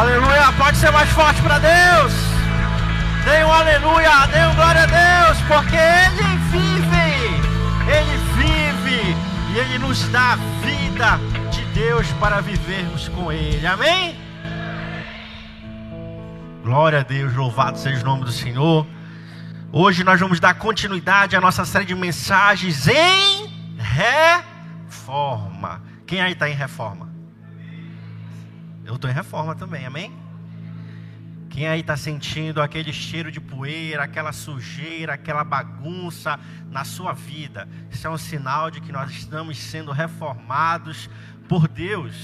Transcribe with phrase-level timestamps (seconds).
[0.00, 2.14] Aleluia, pode ser mais forte para Deus.
[3.22, 7.36] Dê um aleluia, dê um glória a Deus, porque Ele vive,
[7.86, 9.14] Ele vive
[9.52, 13.66] e Ele nos dá a vida de Deus para vivermos com Ele.
[13.66, 14.18] Amém?
[16.64, 18.86] Glória a Deus, louvado seja o nome do Senhor.
[19.70, 25.82] Hoje nós vamos dar continuidade à nossa série de mensagens em reforma.
[26.06, 27.09] Quem aí está em reforma?
[28.90, 30.12] Eu estou em reforma também, amém?
[31.48, 36.36] Quem aí está sentindo aquele cheiro de poeira, aquela sujeira, aquela bagunça
[36.68, 37.68] na sua vida?
[37.88, 41.08] Isso é um sinal de que nós estamos sendo reformados
[41.48, 42.16] por Deus,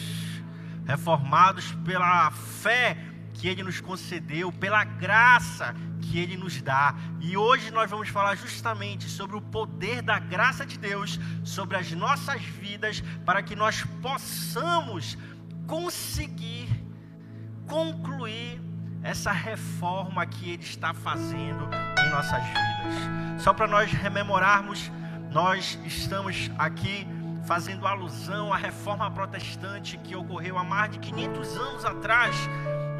[0.84, 2.98] reformados pela fé
[3.35, 6.96] que Ele nos concedeu, pela graça que Ele nos dá.
[7.21, 11.93] E hoje nós vamos falar justamente sobre o poder da graça de Deus sobre as
[11.93, 15.16] nossas vidas, para que nós possamos
[15.66, 16.69] conseguir
[17.66, 18.61] concluir
[19.02, 21.68] essa reforma que Ele está fazendo
[21.99, 23.43] em nossas vidas.
[23.43, 24.91] Só para nós rememorarmos,
[25.30, 27.07] nós estamos aqui
[27.46, 32.35] fazendo alusão à reforma protestante que ocorreu há mais de 500 anos atrás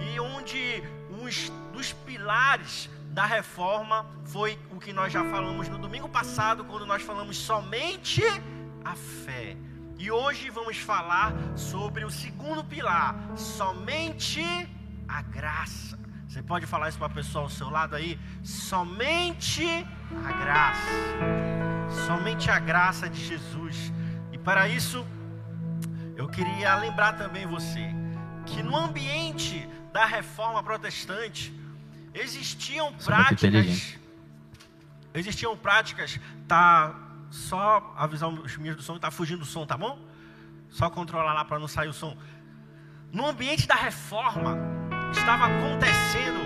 [0.00, 1.24] e onde um
[1.72, 7.02] dos pilares da reforma foi o que nós já falamos no domingo passado, quando nós
[7.02, 8.22] falamos somente
[8.84, 9.56] a fé.
[9.98, 14.42] E hoje vamos falar sobre o segundo pilar, somente
[15.08, 15.98] a graça.
[16.28, 18.19] Você pode falar isso para a pessoa ao seu lado aí?
[18.42, 19.64] Somente
[20.22, 20.91] a graça.
[22.06, 23.91] Somente a graça de Jesus.
[24.33, 25.06] E para isso,
[26.14, 27.94] eu queria lembrar também você
[28.44, 31.58] que no ambiente da reforma protestante
[32.12, 33.97] existiam práticas
[35.14, 36.94] existiam práticas tá
[37.36, 39.98] só avisar os meninos do som tá fugindo do som tá bom?
[40.68, 42.16] Só controlar lá para não sair o som.
[43.12, 44.58] No ambiente da reforma
[45.12, 46.40] estava acontecendo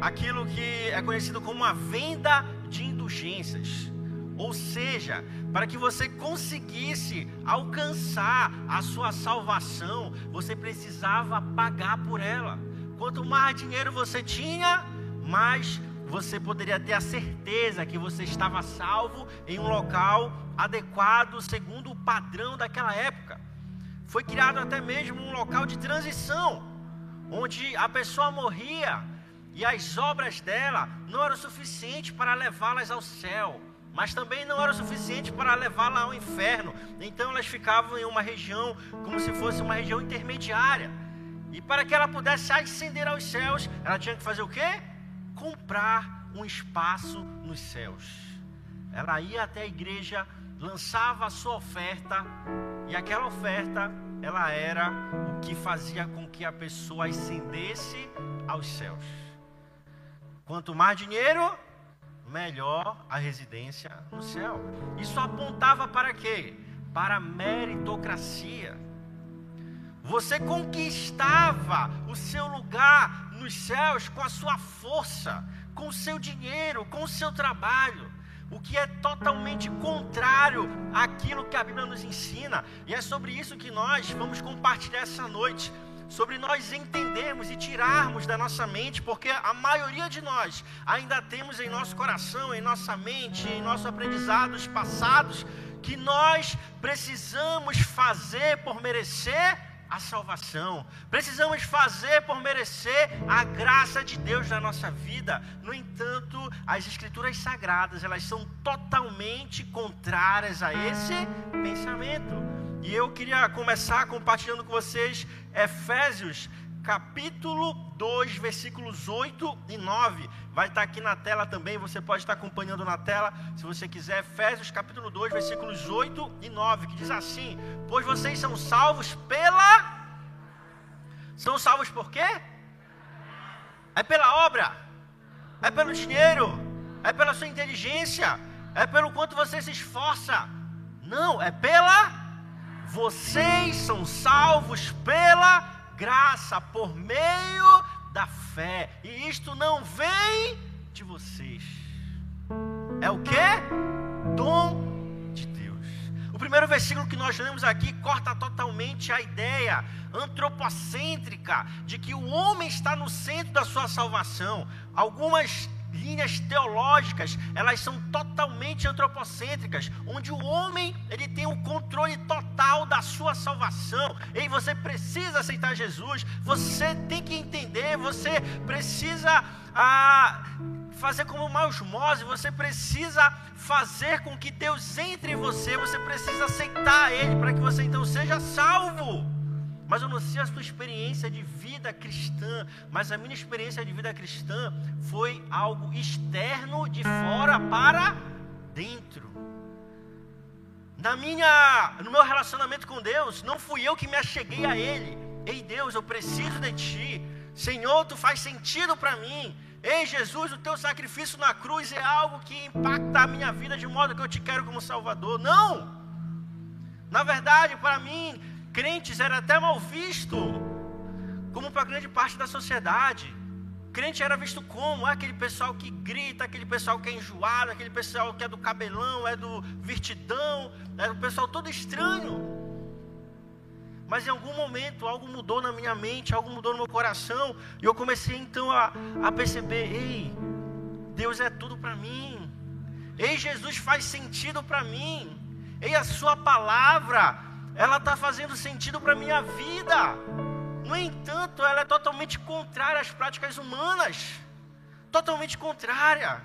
[0.00, 3.92] aquilo que é conhecido como a venda de indulgências.
[4.36, 12.58] Ou seja, para que você conseguisse alcançar a sua salvação, você precisava pagar por ela.
[12.98, 14.84] Quanto mais dinheiro você tinha,
[15.24, 21.90] mais você poderia ter a certeza que você estava salvo em um local adequado segundo
[21.90, 23.40] o padrão daquela época.
[24.06, 26.62] Foi criado até mesmo um local de transição,
[27.30, 29.02] onde a pessoa morria
[29.54, 33.60] e as obras dela não eram suficientes para levá-las ao céu,
[33.92, 36.74] mas também não eram suficientes para levá-la ao inferno.
[37.00, 40.90] Então elas ficavam em uma região como se fosse uma região intermediária
[41.54, 44.82] e para que ela pudesse ascender aos céus, ela tinha que fazer o quê?
[45.34, 48.04] Comprar um espaço nos céus.
[48.92, 50.26] Ela ia até a igreja,
[50.58, 52.24] lançava a sua oferta,
[52.88, 53.90] e aquela oferta,
[54.22, 54.90] ela era
[55.36, 58.08] o que fazia com que a pessoa ascendesse
[58.46, 59.04] aos céus.
[60.44, 61.56] Quanto mais dinheiro,
[62.28, 64.60] melhor a residência no céu.
[64.98, 66.54] Isso apontava para quê?
[66.92, 68.78] Para a meritocracia.
[70.02, 75.32] Você conquistava o seu lugar nos céus com a sua força,
[75.74, 78.06] com o seu dinheiro, com o seu trabalho.
[78.50, 80.62] O que é totalmente contrário
[81.04, 82.64] àquilo que a Bíblia nos ensina.
[82.86, 85.72] E é sobre isso que nós vamos compartilhar essa noite
[86.08, 91.58] sobre nós entendermos e tirarmos da nossa mente, porque a maioria de nós ainda temos
[91.58, 95.46] em nosso coração, em nossa mente, em nossos aprendizados passados,
[95.82, 100.84] que nós precisamos fazer por merecer a salvação.
[101.10, 105.40] Precisamos fazer por merecer a graça de Deus na nossa vida.
[105.62, 111.14] No entanto, as escrituras sagradas, elas são totalmente contrárias a esse
[111.62, 112.34] pensamento.
[112.82, 116.50] E eu queria começar compartilhando com vocês Efésios
[116.84, 120.28] capítulo 2, versículos 8 e 9.
[120.52, 124.18] Vai estar aqui na tela também, você pode estar acompanhando na tela, se você quiser.
[124.20, 127.58] Efésios capítulo 2, versículos 8 e 9, que diz assim:
[127.88, 130.04] Pois vocês são salvos pela.
[131.36, 132.40] São salvos por quê?
[133.96, 134.70] É pela obra,
[135.62, 136.52] é pelo dinheiro,
[137.02, 138.38] é pela sua inteligência,
[138.74, 140.48] é pelo quanto você se esforça.
[141.02, 142.22] Não, é pela.
[142.86, 148.90] Vocês são salvos pela graça por meio da fé.
[149.02, 150.58] E isto não vem
[150.92, 151.62] de vocês.
[153.00, 154.34] É o que?
[154.36, 155.86] Dom de Deus.
[156.32, 162.26] O primeiro versículo que nós lemos aqui corta totalmente a ideia antropocêntrica de que o
[162.26, 164.66] homem está no centro da sua salvação.
[164.94, 172.86] Algumas linhas teológicas, elas são totalmente antropocêntricas, onde o homem ele tem o controle total
[172.86, 174.16] da sua salvação.
[174.34, 179.44] E você precisa aceitar Jesus, você tem que entender você precisa
[179.74, 180.44] ah,
[180.92, 186.44] fazer como uma osmose, você precisa fazer com que Deus entre em você, você precisa
[186.44, 189.33] aceitar Ele para que você então seja salvo.
[189.86, 193.92] Mas eu não sei a sua experiência de vida cristã, mas a minha experiência de
[193.92, 194.72] vida cristã
[195.10, 198.16] foi algo externo, de fora para
[198.74, 199.30] dentro.
[200.96, 205.18] Na minha, no meu relacionamento com Deus, não fui eu que me acheguei a Ele.
[205.44, 207.22] Ei Deus, eu preciso de Ti.
[207.54, 209.54] Senhor, Tu faz sentido para mim.
[209.82, 213.86] Ei Jesus, o Teu sacrifício na cruz é algo que impacta a minha vida de
[213.86, 215.38] modo que eu te quero como Salvador.
[215.38, 216.02] Não!
[217.10, 218.40] Na verdade, para mim,
[218.74, 220.36] crentes era até mal visto,
[221.52, 223.32] como para grande parte da sociedade.
[223.92, 225.06] Crente era visto como?
[225.06, 228.58] É aquele pessoal que grita, aquele pessoal que é enjoado, aquele pessoal que é do
[228.58, 232.34] cabelão, é do virtidão, é do pessoal todo estranho.
[234.08, 237.84] Mas em algum momento algo mudou na minha mente, algo mudou no meu coração, e
[237.84, 238.92] eu comecei então a,
[239.22, 240.34] a perceber: ei,
[241.14, 242.50] Deus é tudo para mim,
[243.16, 245.38] ei, Jesus faz sentido para mim,
[245.80, 250.14] ei, a Sua palavra, ela está fazendo sentido para a minha vida.
[250.84, 254.38] No entanto, ela é totalmente contrária às práticas humanas.
[255.10, 256.40] Totalmente contrária.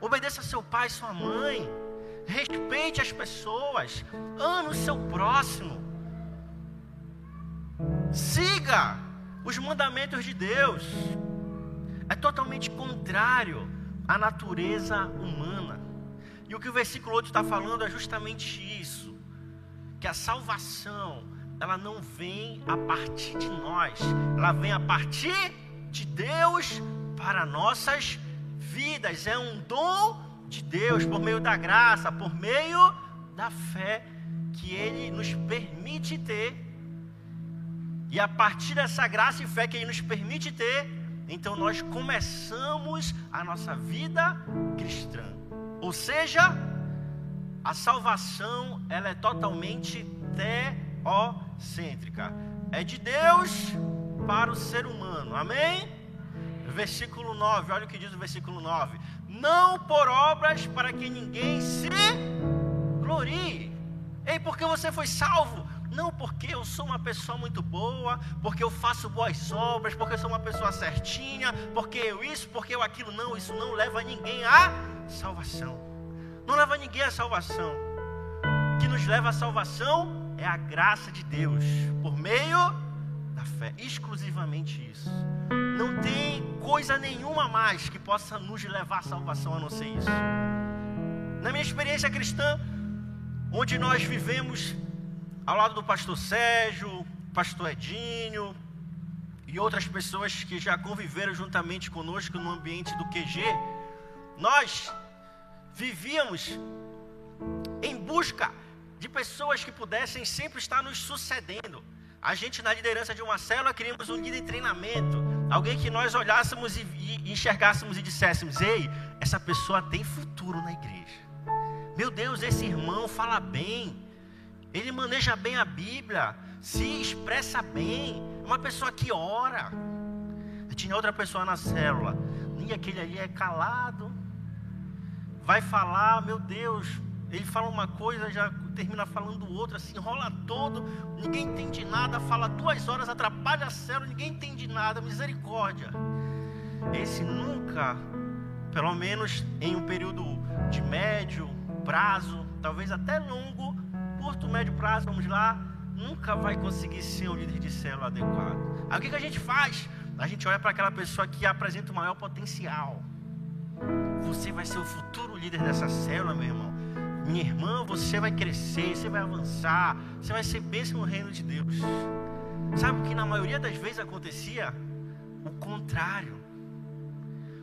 [0.00, 1.68] Obedeça seu pai sua mãe.
[2.26, 4.04] Respeite as pessoas.
[4.38, 5.78] Ame o seu próximo.
[8.12, 8.96] Siga
[9.44, 10.84] os mandamentos de Deus.
[12.08, 13.70] É totalmente contrário
[14.06, 15.80] à natureza humana.
[16.48, 19.17] E o que o versículo 8 está falando é justamente isso:
[20.00, 21.24] que a salvação
[21.60, 23.98] ela não vem a partir de nós,
[24.36, 25.52] ela vem a partir
[25.90, 26.80] de Deus
[27.16, 28.18] para nossas
[28.58, 29.26] vidas.
[29.26, 32.94] É um dom de Deus por meio da graça, por meio
[33.34, 34.04] da fé
[34.52, 36.64] que Ele nos permite ter.
[38.10, 40.88] E a partir dessa graça e fé que Ele nos permite ter,
[41.28, 44.40] então nós começamos a nossa vida
[44.78, 45.24] cristã.
[45.80, 46.56] Ou seja,
[47.68, 50.02] a salvação ela é totalmente
[50.34, 52.32] teológica cêntrica.
[52.72, 53.50] É de Deus
[54.26, 55.36] para o ser humano.
[55.36, 55.86] Amém?
[56.66, 58.98] Versículo 9, olha o que diz o versículo 9:
[59.28, 61.88] Não por obras para que ninguém se
[63.00, 63.76] glorie.
[64.24, 65.66] Ei, porque você foi salvo?
[65.90, 70.18] Não porque eu sou uma pessoa muito boa, porque eu faço boas obras, porque eu
[70.18, 73.10] sou uma pessoa certinha, porque eu isso, porque eu aquilo.
[73.12, 74.72] Não, isso não leva ninguém à
[75.08, 75.87] salvação.
[76.48, 77.74] Não leva ninguém à salvação.
[78.74, 81.62] O que nos leva à salvação é a graça de Deus
[82.00, 82.58] por meio
[83.34, 85.10] da fé, exclusivamente isso.
[85.76, 90.08] Não tem coisa nenhuma mais que possa nos levar à salvação a não ser isso.
[91.42, 92.58] Na minha experiência cristã,
[93.52, 94.74] onde nós vivemos
[95.44, 98.56] ao lado do pastor Sérgio, pastor Edinho
[99.46, 103.42] e outras pessoas que já conviveram juntamente conosco no ambiente do QG,
[104.38, 104.90] nós
[105.78, 106.58] vivíamos
[107.82, 108.50] em busca
[108.98, 111.82] de pessoas que pudessem sempre estar nos sucedendo.
[112.20, 115.18] A gente, na liderança de uma célula, queríamos um líder em treinamento.
[115.48, 116.82] Alguém que nós olhássemos e,
[117.24, 118.90] enxergássemos e disséssemos: Ei,
[119.20, 121.20] essa pessoa tem futuro na igreja.
[121.96, 124.04] Meu Deus, esse irmão fala bem.
[124.74, 126.34] Ele maneja bem a Bíblia.
[126.60, 128.20] Se expressa bem.
[128.42, 129.70] É uma pessoa que ora.
[130.68, 132.16] E tinha outra pessoa na célula.
[132.58, 134.17] E aquele ali é calado.
[135.48, 137.00] Vai falar, meu Deus,
[137.30, 140.84] ele fala uma coisa, já termina falando outra, se enrola todo,
[141.16, 145.88] ninguém entende nada, fala duas horas, atrapalha a célula, ninguém entende nada, misericórdia.
[146.92, 147.96] Esse nunca,
[148.74, 150.22] pelo menos em um período
[150.70, 151.48] de médio
[151.82, 153.74] prazo, talvez até longo,
[154.20, 155.58] curto, médio prazo, vamos lá,
[155.94, 158.58] nunca vai conseguir ser um líder de célula adequado.
[158.90, 159.88] Aí o que, que a gente faz?
[160.18, 163.02] A gente olha para aquela pessoa que apresenta o maior potencial.
[164.22, 166.72] Você vai ser o futuro líder dessa célula, meu irmão.
[167.26, 171.42] Minha irmã, você vai crescer, você vai avançar, você vai ser bênção no reino de
[171.42, 171.76] Deus.
[172.76, 174.74] Sabe o que na maioria das vezes acontecia?
[175.44, 176.38] O contrário.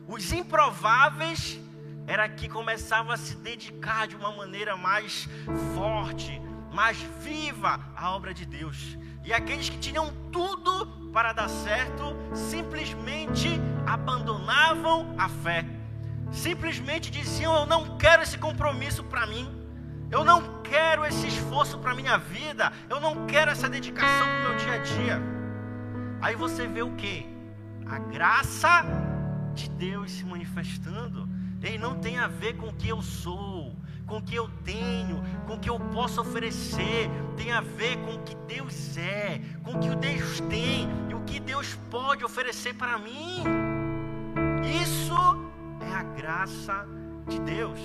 [0.06, 1.60] Os improváveis
[2.06, 5.28] era que começavam a se dedicar de uma maneira mais
[5.74, 6.40] forte,
[6.72, 8.96] mais viva à obra de Deus.
[9.24, 13.48] E aqueles que tinham tudo para dar certo, simplesmente
[13.86, 15.75] abandonavam a fé
[16.30, 19.48] simplesmente diziam: Eu não quero esse compromisso para mim,
[20.10, 24.48] eu não quero esse esforço para minha vida, eu não quero essa dedicação para o
[24.48, 25.22] meu dia a dia.
[26.20, 27.26] Aí você vê o que?
[27.86, 28.84] A graça
[29.54, 31.28] de Deus se manifestando.
[31.62, 33.74] Ele não tem a ver com o que eu sou,
[34.06, 38.14] com o que eu tenho, com o que eu posso oferecer, tem a ver com
[38.14, 42.74] o que Deus é, com o que Deus tem e o que Deus pode oferecer
[42.74, 43.42] para mim.
[44.82, 45.14] Isso
[45.86, 46.86] é a graça
[47.28, 47.80] de Deus.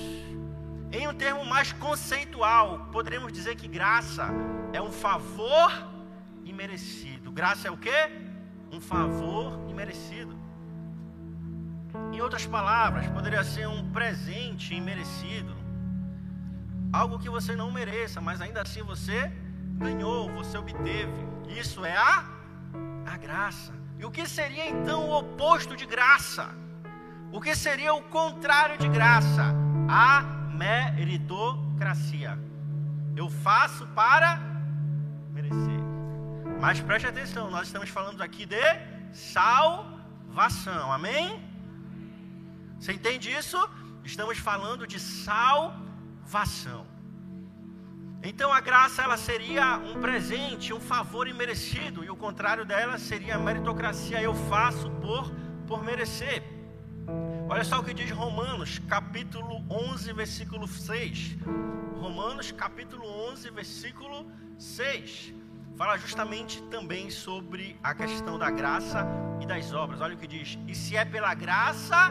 [0.91, 4.27] Em um termo mais conceitual, poderíamos dizer que graça
[4.73, 5.71] é um favor
[6.43, 7.31] imerecido.
[7.31, 7.99] Graça é o que?
[8.71, 10.35] Um favor imerecido.
[12.11, 15.55] Em outras palavras, poderia ser um presente imerecido.
[16.91, 19.31] Algo que você não mereça, mas ainda assim você
[19.77, 21.21] ganhou, você obteve.
[21.47, 22.25] Isso é a,
[23.05, 23.73] a graça.
[23.97, 26.49] E o que seria então o oposto de graça?
[27.31, 29.55] O que seria o contrário de graça?
[29.87, 30.21] A
[30.63, 32.37] meritocracia.
[33.15, 34.39] Eu faço para
[35.31, 35.81] merecer.
[36.59, 38.61] Mas preste atenção, nós estamos falando aqui de
[39.13, 40.91] salvação.
[40.91, 41.41] Amém?
[42.77, 43.57] Você entende isso?
[44.03, 46.85] Estamos falando de salvação.
[48.23, 53.35] Então a graça ela seria um presente, um favor imerecido, e o contrário dela seria
[53.35, 54.21] a meritocracia.
[54.21, 55.31] Eu faço por
[55.65, 56.60] por merecer.
[57.51, 61.35] Olha só o que diz Romanos, capítulo 11, versículo 6.
[61.99, 64.25] Romanos, capítulo 11, versículo
[64.57, 65.33] 6.
[65.75, 69.05] Fala justamente também sobre a questão da graça
[69.41, 69.99] e das obras.
[69.99, 72.09] Olha o que diz: E se é pela graça,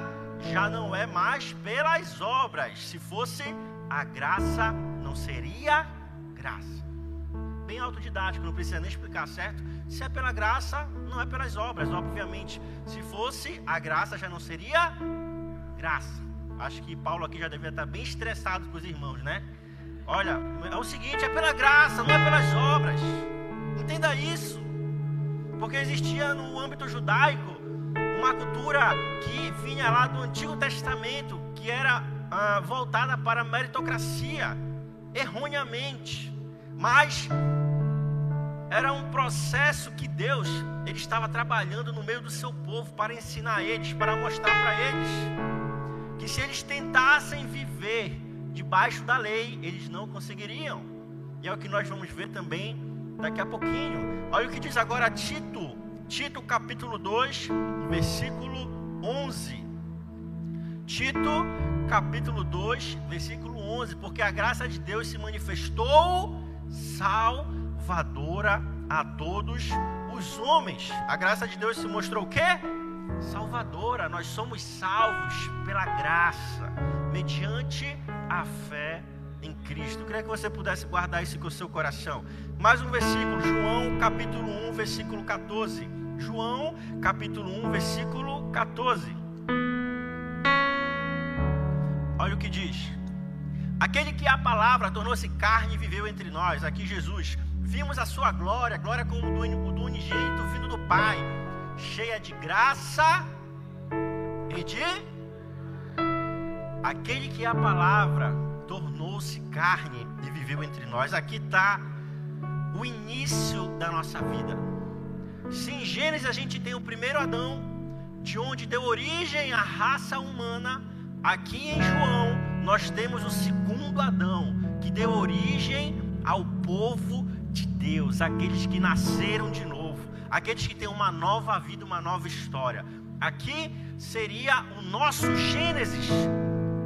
[0.52, 2.78] já não é mais pelas obras.
[2.78, 3.44] Se fosse
[3.88, 5.86] a graça, não seria
[6.34, 6.84] graça.
[7.66, 9.62] Bem autodidático, não precisa nem explicar, certo?
[9.88, 12.60] Se é pela graça, não é pelas obras, obviamente.
[12.84, 14.92] Se fosse a graça, já não seria
[15.80, 16.22] graça.
[16.58, 19.42] Acho que Paulo aqui já devia estar bem estressado com os irmãos, né?
[20.06, 20.38] Olha,
[20.70, 23.00] é o seguinte: é pela graça, não é pelas obras.
[23.80, 24.60] Entenda isso.
[25.58, 27.56] Porque existia no âmbito judaico
[28.18, 28.90] uma cultura
[29.22, 34.56] que vinha lá do Antigo Testamento, que era ah, voltada para a meritocracia,
[35.14, 36.30] erroneamente.
[36.76, 37.26] Mas
[38.70, 40.48] era um processo que Deus
[40.86, 45.08] ele estava trabalhando no meio do seu povo para ensinar eles, para mostrar para eles
[46.18, 48.20] que se eles tentassem viver
[48.52, 50.82] debaixo da lei, eles não conseguiriam.
[51.42, 52.76] E é o que nós vamos ver também
[53.18, 54.28] daqui a pouquinho.
[54.30, 55.76] Olha o que diz agora Tito
[56.10, 57.48] Tito capítulo 2,
[57.88, 59.64] versículo 11.
[60.84, 61.46] Tito
[61.88, 66.36] capítulo 2, versículo 11, porque a graça de Deus se manifestou
[67.80, 69.70] salvadora a todos
[70.12, 70.92] os homens.
[71.08, 72.44] A graça de Deus se mostrou o quê?
[73.32, 74.08] Salvadora.
[74.08, 75.34] Nós somos salvos
[75.64, 76.70] pela graça,
[77.10, 77.96] mediante
[78.28, 79.02] a fé
[79.42, 80.00] em Cristo.
[80.00, 82.22] Eu queria que você pudesse guardar isso com o seu coração.
[82.58, 85.88] Mais um versículo, João capítulo 1, versículo 14.
[86.18, 89.16] João, capítulo 1, versículo 14.
[92.18, 92.92] Olha o que diz:
[93.80, 97.38] Aquele que a palavra tornou-se carne e viveu entre nós, aqui Jesus,
[97.70, 101.16] vimos a sua glória, glória como do, do unigênito vindo do Pai,
[101.76, 103.24] cheia de graça
[104.58, 104.82] e de.
[106.82, 108.34] Aquele que a palavra
[108.66, 111.80] tornou-se carne e viveu entre nós, aqui está
[112.76, 114.58] o início da nossa vida.
[115.48, 117.62] Se em Gênesis a gente tem o primeiro Adão,
[118.20, 120.82] de onde deu origem à raça humana,
[121.22, 127.29] aqui em João nós temos o segundo Adão, que deu origem ao povo
[127.88, 132.84] Deus, aqueles que nasceram de novo, aqueles que têm uma nova vida, uma nova história.
[133.18, 136.08] Aqui seria o nosso Gênesis,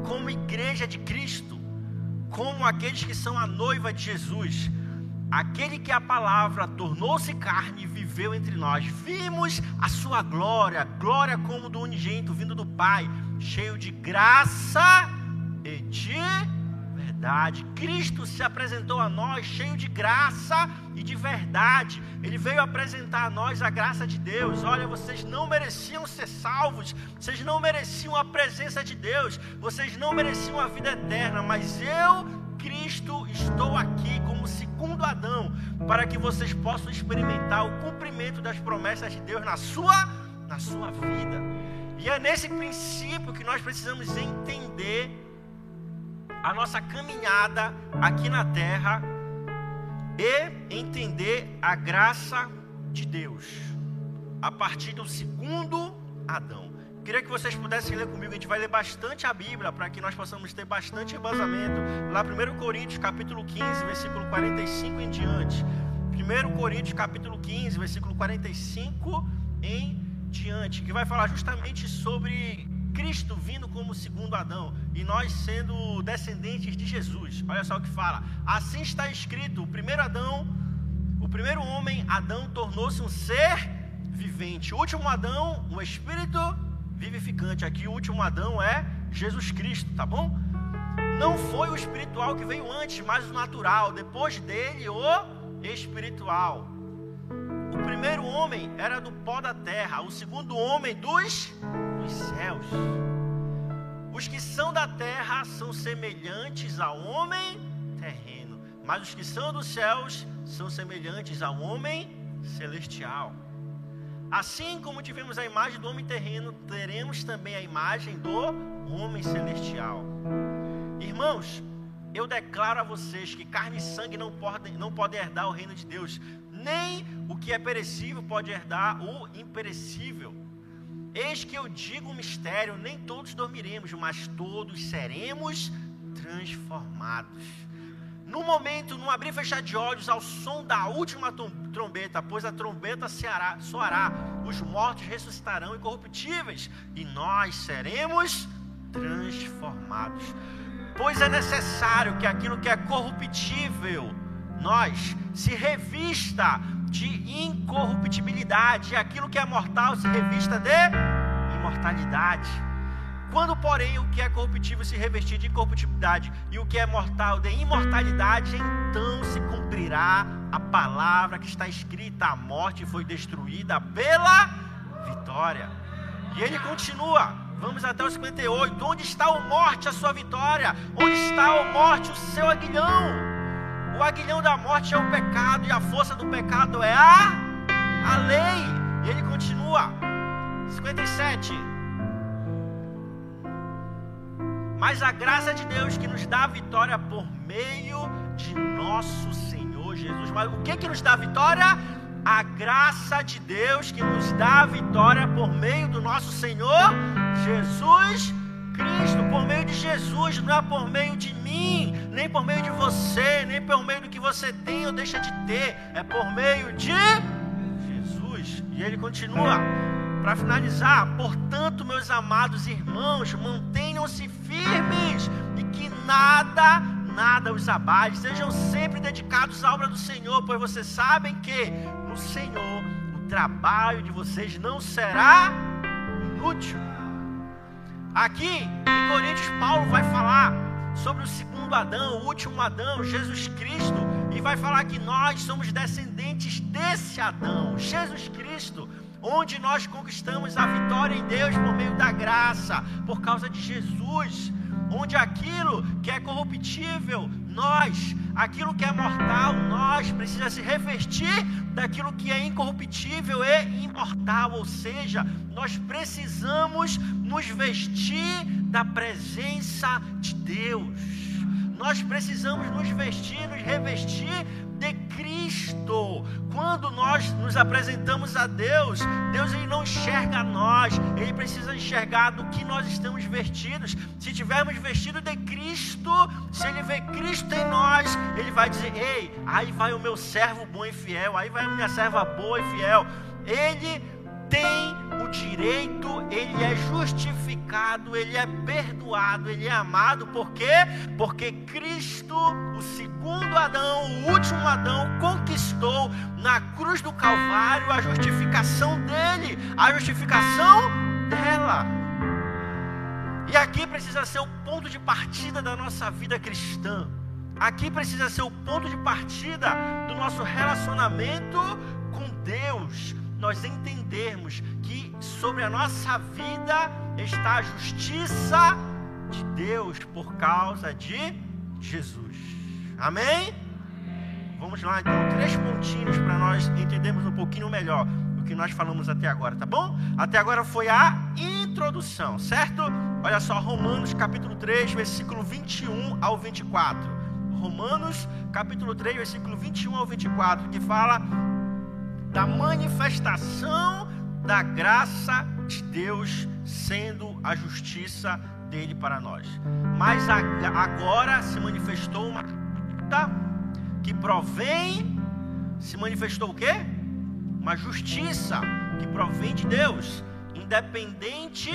[0.07, 1.59] como igreja de Cristo,
[2.31, 4.71] como aqueles que são a noiva de Jesus
[5.31, 8.85] aquele que a palavra tornou-se carne e viveu entre nós.
[8.85, 13.11] Vimos a sua glória, glória como do unigênito vindo do Pai,
[13.41, 15.11] cheio de graça
[15.65, 16.15] e de
[17.05, 17.65] verdade.
[17.75, 22.03] Cristo se apresentou a nós cheio de graça e de verdade.
[22.23, 24.65] Ele veio apresentar a nós a graça de Deus.
[24.65, 30.13] Olha, vocês não mereciam ser salvos, vocês não mereciam a presença de Deus, vocês não
[30.13, 35.53] mereciam a vida eterna, mas eu Cristo, estou aqui como segundo Adão,
[35.87, 40.09] para que vocês possam experimentar o cumprimento das promessas de Deus na sua,
[40.49, 41.39] na sua vida.
[41.99, 45.24] E é nesse princípio que nós precisamos entender
[46.45, 47.73] a nossa caminhada
[48.03, 49.03] aqui na terra
[50.19, 52.51] e entender a graça
[52.93, 53.47] de Deus
[54.43, 55.97] a partir do segundo
[56.29, 56.71] Adão.
[57.03, 60.03] Queria que vocês pudessem ler comigo, a gente vai ler bastante a Bíblia para que
[60.03, 61.81] nós possamos ter bastante embasamento.
[62.13, 65.65] Lá 1 Coríntios, capítulo 15, versículo 45 em diante.
[66.13, 69.27] 1 Coríntios, capítulo 15, versículo 45
[69.63, 69.99] em
[70.29, 76.77] diante, que vai falar justamente sobre Cristo vindo como segundo Adão e nós sendo descendentes
[76.77, 77.45] de Jesus.
[77.47, 78.23] Olha só o que fala.
[78.47, 80.47] Assim está escrito: o primeiro Adão,
[81.21, 83.57] o primeiro homem, Adão, tornou-se um ser
[84.05, 84.75] vivente.
[84.75, 86.39] O último Adão, um espírito
[86.93, 87.65] vivificante.
[87.65, 90.39] Aqui o último Adão é Jesus Cristo, tá bom?
[91.19, 93.93] Não foi o espiritual que veio antes, mas o natural.
[93.93, 95.03] Depois dele, o
[95.63, 96.74] espiritual.
[97.75, 101.53] O primeiro homem era do pó da terra, o segundo homem dos,
[102.01, 102.67] dos céus.
[104.13, 107.59] Os que são da terra são semelhantes ao homem
[107.99, 112.17] terreno, mas os que são dos céus são semelhantes ao homem
[112.57, 113.33] celestial.
[114.31, 118.35] Assim como tivemos a imagem do homem terreno, teremos também a imagem do
[118.93, 120.05] homem celestial.
[121.01, 121.63] Irmãos,
[122.15, 125.75] eu declaro a vocês que carne e sangue não podem, não podem herdar o reino
[125.75, 126.21] de Deus,
[126.65, 130.33] nem o que é perecível pode herdar o imperecível.
[131.15, 135.71] Eis que eu digo um mistério: nem todos dormiremos, mas todos seremos
[136.21, 137.45] transformados.
[138.27, 141.31] No momento, no abrir e fechar de olhos, ao som da última
[141.73, 144.11] trombeta, pois a trombeta soará,
[144.47, 148.49] os mortos ressuscitarão incorruptíveis, e nós seremos
[148.91, 150.25] transformados.
[150.97, 154.15] Pois é necessário que aquilo que é corruptível,
[154.65, 157.07] nós, se revista de
[157.45, 160.71] incorruptibilidade, aquilo que é mortal se revista de
[161.57, 162.49] imortalidade.
[163.31, 167.41] Quando, porém, o que é corruptível se revestir de incorruptibilidade e o que é mortal
[167.41, 174.47] de imortalidade, então se cumprirá a palavra que está escrita: a morte foi destruída pela
[175.11, 175.69] vitória.
[176.37, 178.83] E ele continua: Vamos até o 58.
[178.83, 180.75] Onde está o morte, a sua vitória?
[180.97, 183.44] Onde está o morte, o seu aguilhão?
[183.99, 187.33] O aguilhão da morte é o pecado, e a força do pecado é a,
[188.13, 188.65] a lei.
[189.05, 189.93] E ele continua.
[190.71, 191.53] 57.
[194.79, 198.01] Mas a graça de Deus que nos dá a vitória por meio
[198.37, 200.31] de nosso Senhor Jesus.
[200.31, 201.79] Mas o que que nos dá a vitória?
[202.25, 206.91] a graça de Deus que nos dá a vitória por meio do nosso Senhor
[207.45, 208.33] Jesus
[208.75, 212.71] Cristo, por meio de Jesus, não é por meio de mim, nem por meio de
[212.71, 216.73] você, nem por meio do que você tem ou deixa de ter, é por meio
[216.75, 216.93] de
[217.89, 218.63] Jesus.
[218.71, 219.59] E ele continua,
[220.23, 226.83] para finalizar, portanto, meus amados irmãos, mantenham-se firmes e que nada
[227.15, 231.71] nada os abale, sejam sempre dedicados à obra do Senhor, pois vocês sabem que
[232.09, 232.83] no Senhor
[233.15, 235.53] o trabalho de vocês não será
[236.35, 236.77] inútil.
[238.13, 240.64] Aqui em Coríntios, Paulo vai falar
[240.95, 243.99] sobre o segundo Adão, o último Adão, Jesus Cristo,
[244.35, 248.89] e vai falar que nós somos descendentes desse Adão, Jesus Cristo,
[249.23, 254.53] onde nós conquistamos a vitória em Deus por meio da graça, por causa de Jesus
[254.91, 262.13] onde aquilo que é corruptível, nós, aquilo que é mortal, nós, precisa se revestir daquilo
[262.13, 270.99] que é incorruptível e imortal, ou seja, nós precisamos nos vestir da presença de Deus.
[271.79, 274.47] Nós precisamos nos vestir, nos revestir
[274.85, 276.25] de Cristo.
[276.53, 279.01] Quando nós nos apresentamos a Deus,
[279.33, 283.97] Deus ele não enxerga nós, ele precisa enxergar do que nós estamos vestidos.
[284.21, 286.11] Se tivermos vestido de Cristo,
[286.53, 290.67] se ele vê Cristo em nós, ele vai dizer: "Ei, aí vai o meu servo
[290.67, 293.07] bom e fiel, aí vai a minha serva boa e fiel".
[293.47, 294.03] Ele
[294.51, 294.95] tem
[295.35, 300.87] direito, ele é justificado, ele é perdoado, ele é amado, por quê?
[301.19, 302.37] Porque Cristo,
[302.77, 309.93] o segundo Adão, o último Adão, conquistou na cruz do Calvário a justificação dele, a
[309.93, 310.81] justificação
[311.29, 311.87] dela.
[313.51, 317.09] E aqui precisa ser o ponto de partida da nossa vida cristã.
[317.59, 319.71] Aqui precisa ser o ponto de partida
[320.09, 321.59] do nosso relacionamento
[322.13, 328.75] com Deus nós entendermos que sobre a nossa vida está a justiça
[329.31, 331.19] de Deus por causa de
[331.79, 332.39] Jesus.
[332.97, 333.55] Amém?
[334.59, 338.07] Vamos lá então, três pontinhos para nós entendermos um pouquinho melhor
[338.39, 339.95] o que nós falamos até agora, tá bom?
[340.17, 342.81] Até agora foi a introdução, certo?
[343.23, 346.99] Olha só, Romanos capítulo 3, versículo 21 ao 24.
[347.61, 351.21] Romanos capítulo 3, versículo 21 ao 24, que fala
[352.35, 354.09] da manifestação
[354.45, 359.47] da graça de Deus sendo a justiça dele para nós.
[359.97, 362.45] Mas agora se manifestou uma
[364.03, 365.17] que provém,
[365.79, 366.75] se manifestou o quê?
[367.61, 368.61] Uma justiça
[368.99, 370.25] que provém de Deus,
[370.57, 371.71] independente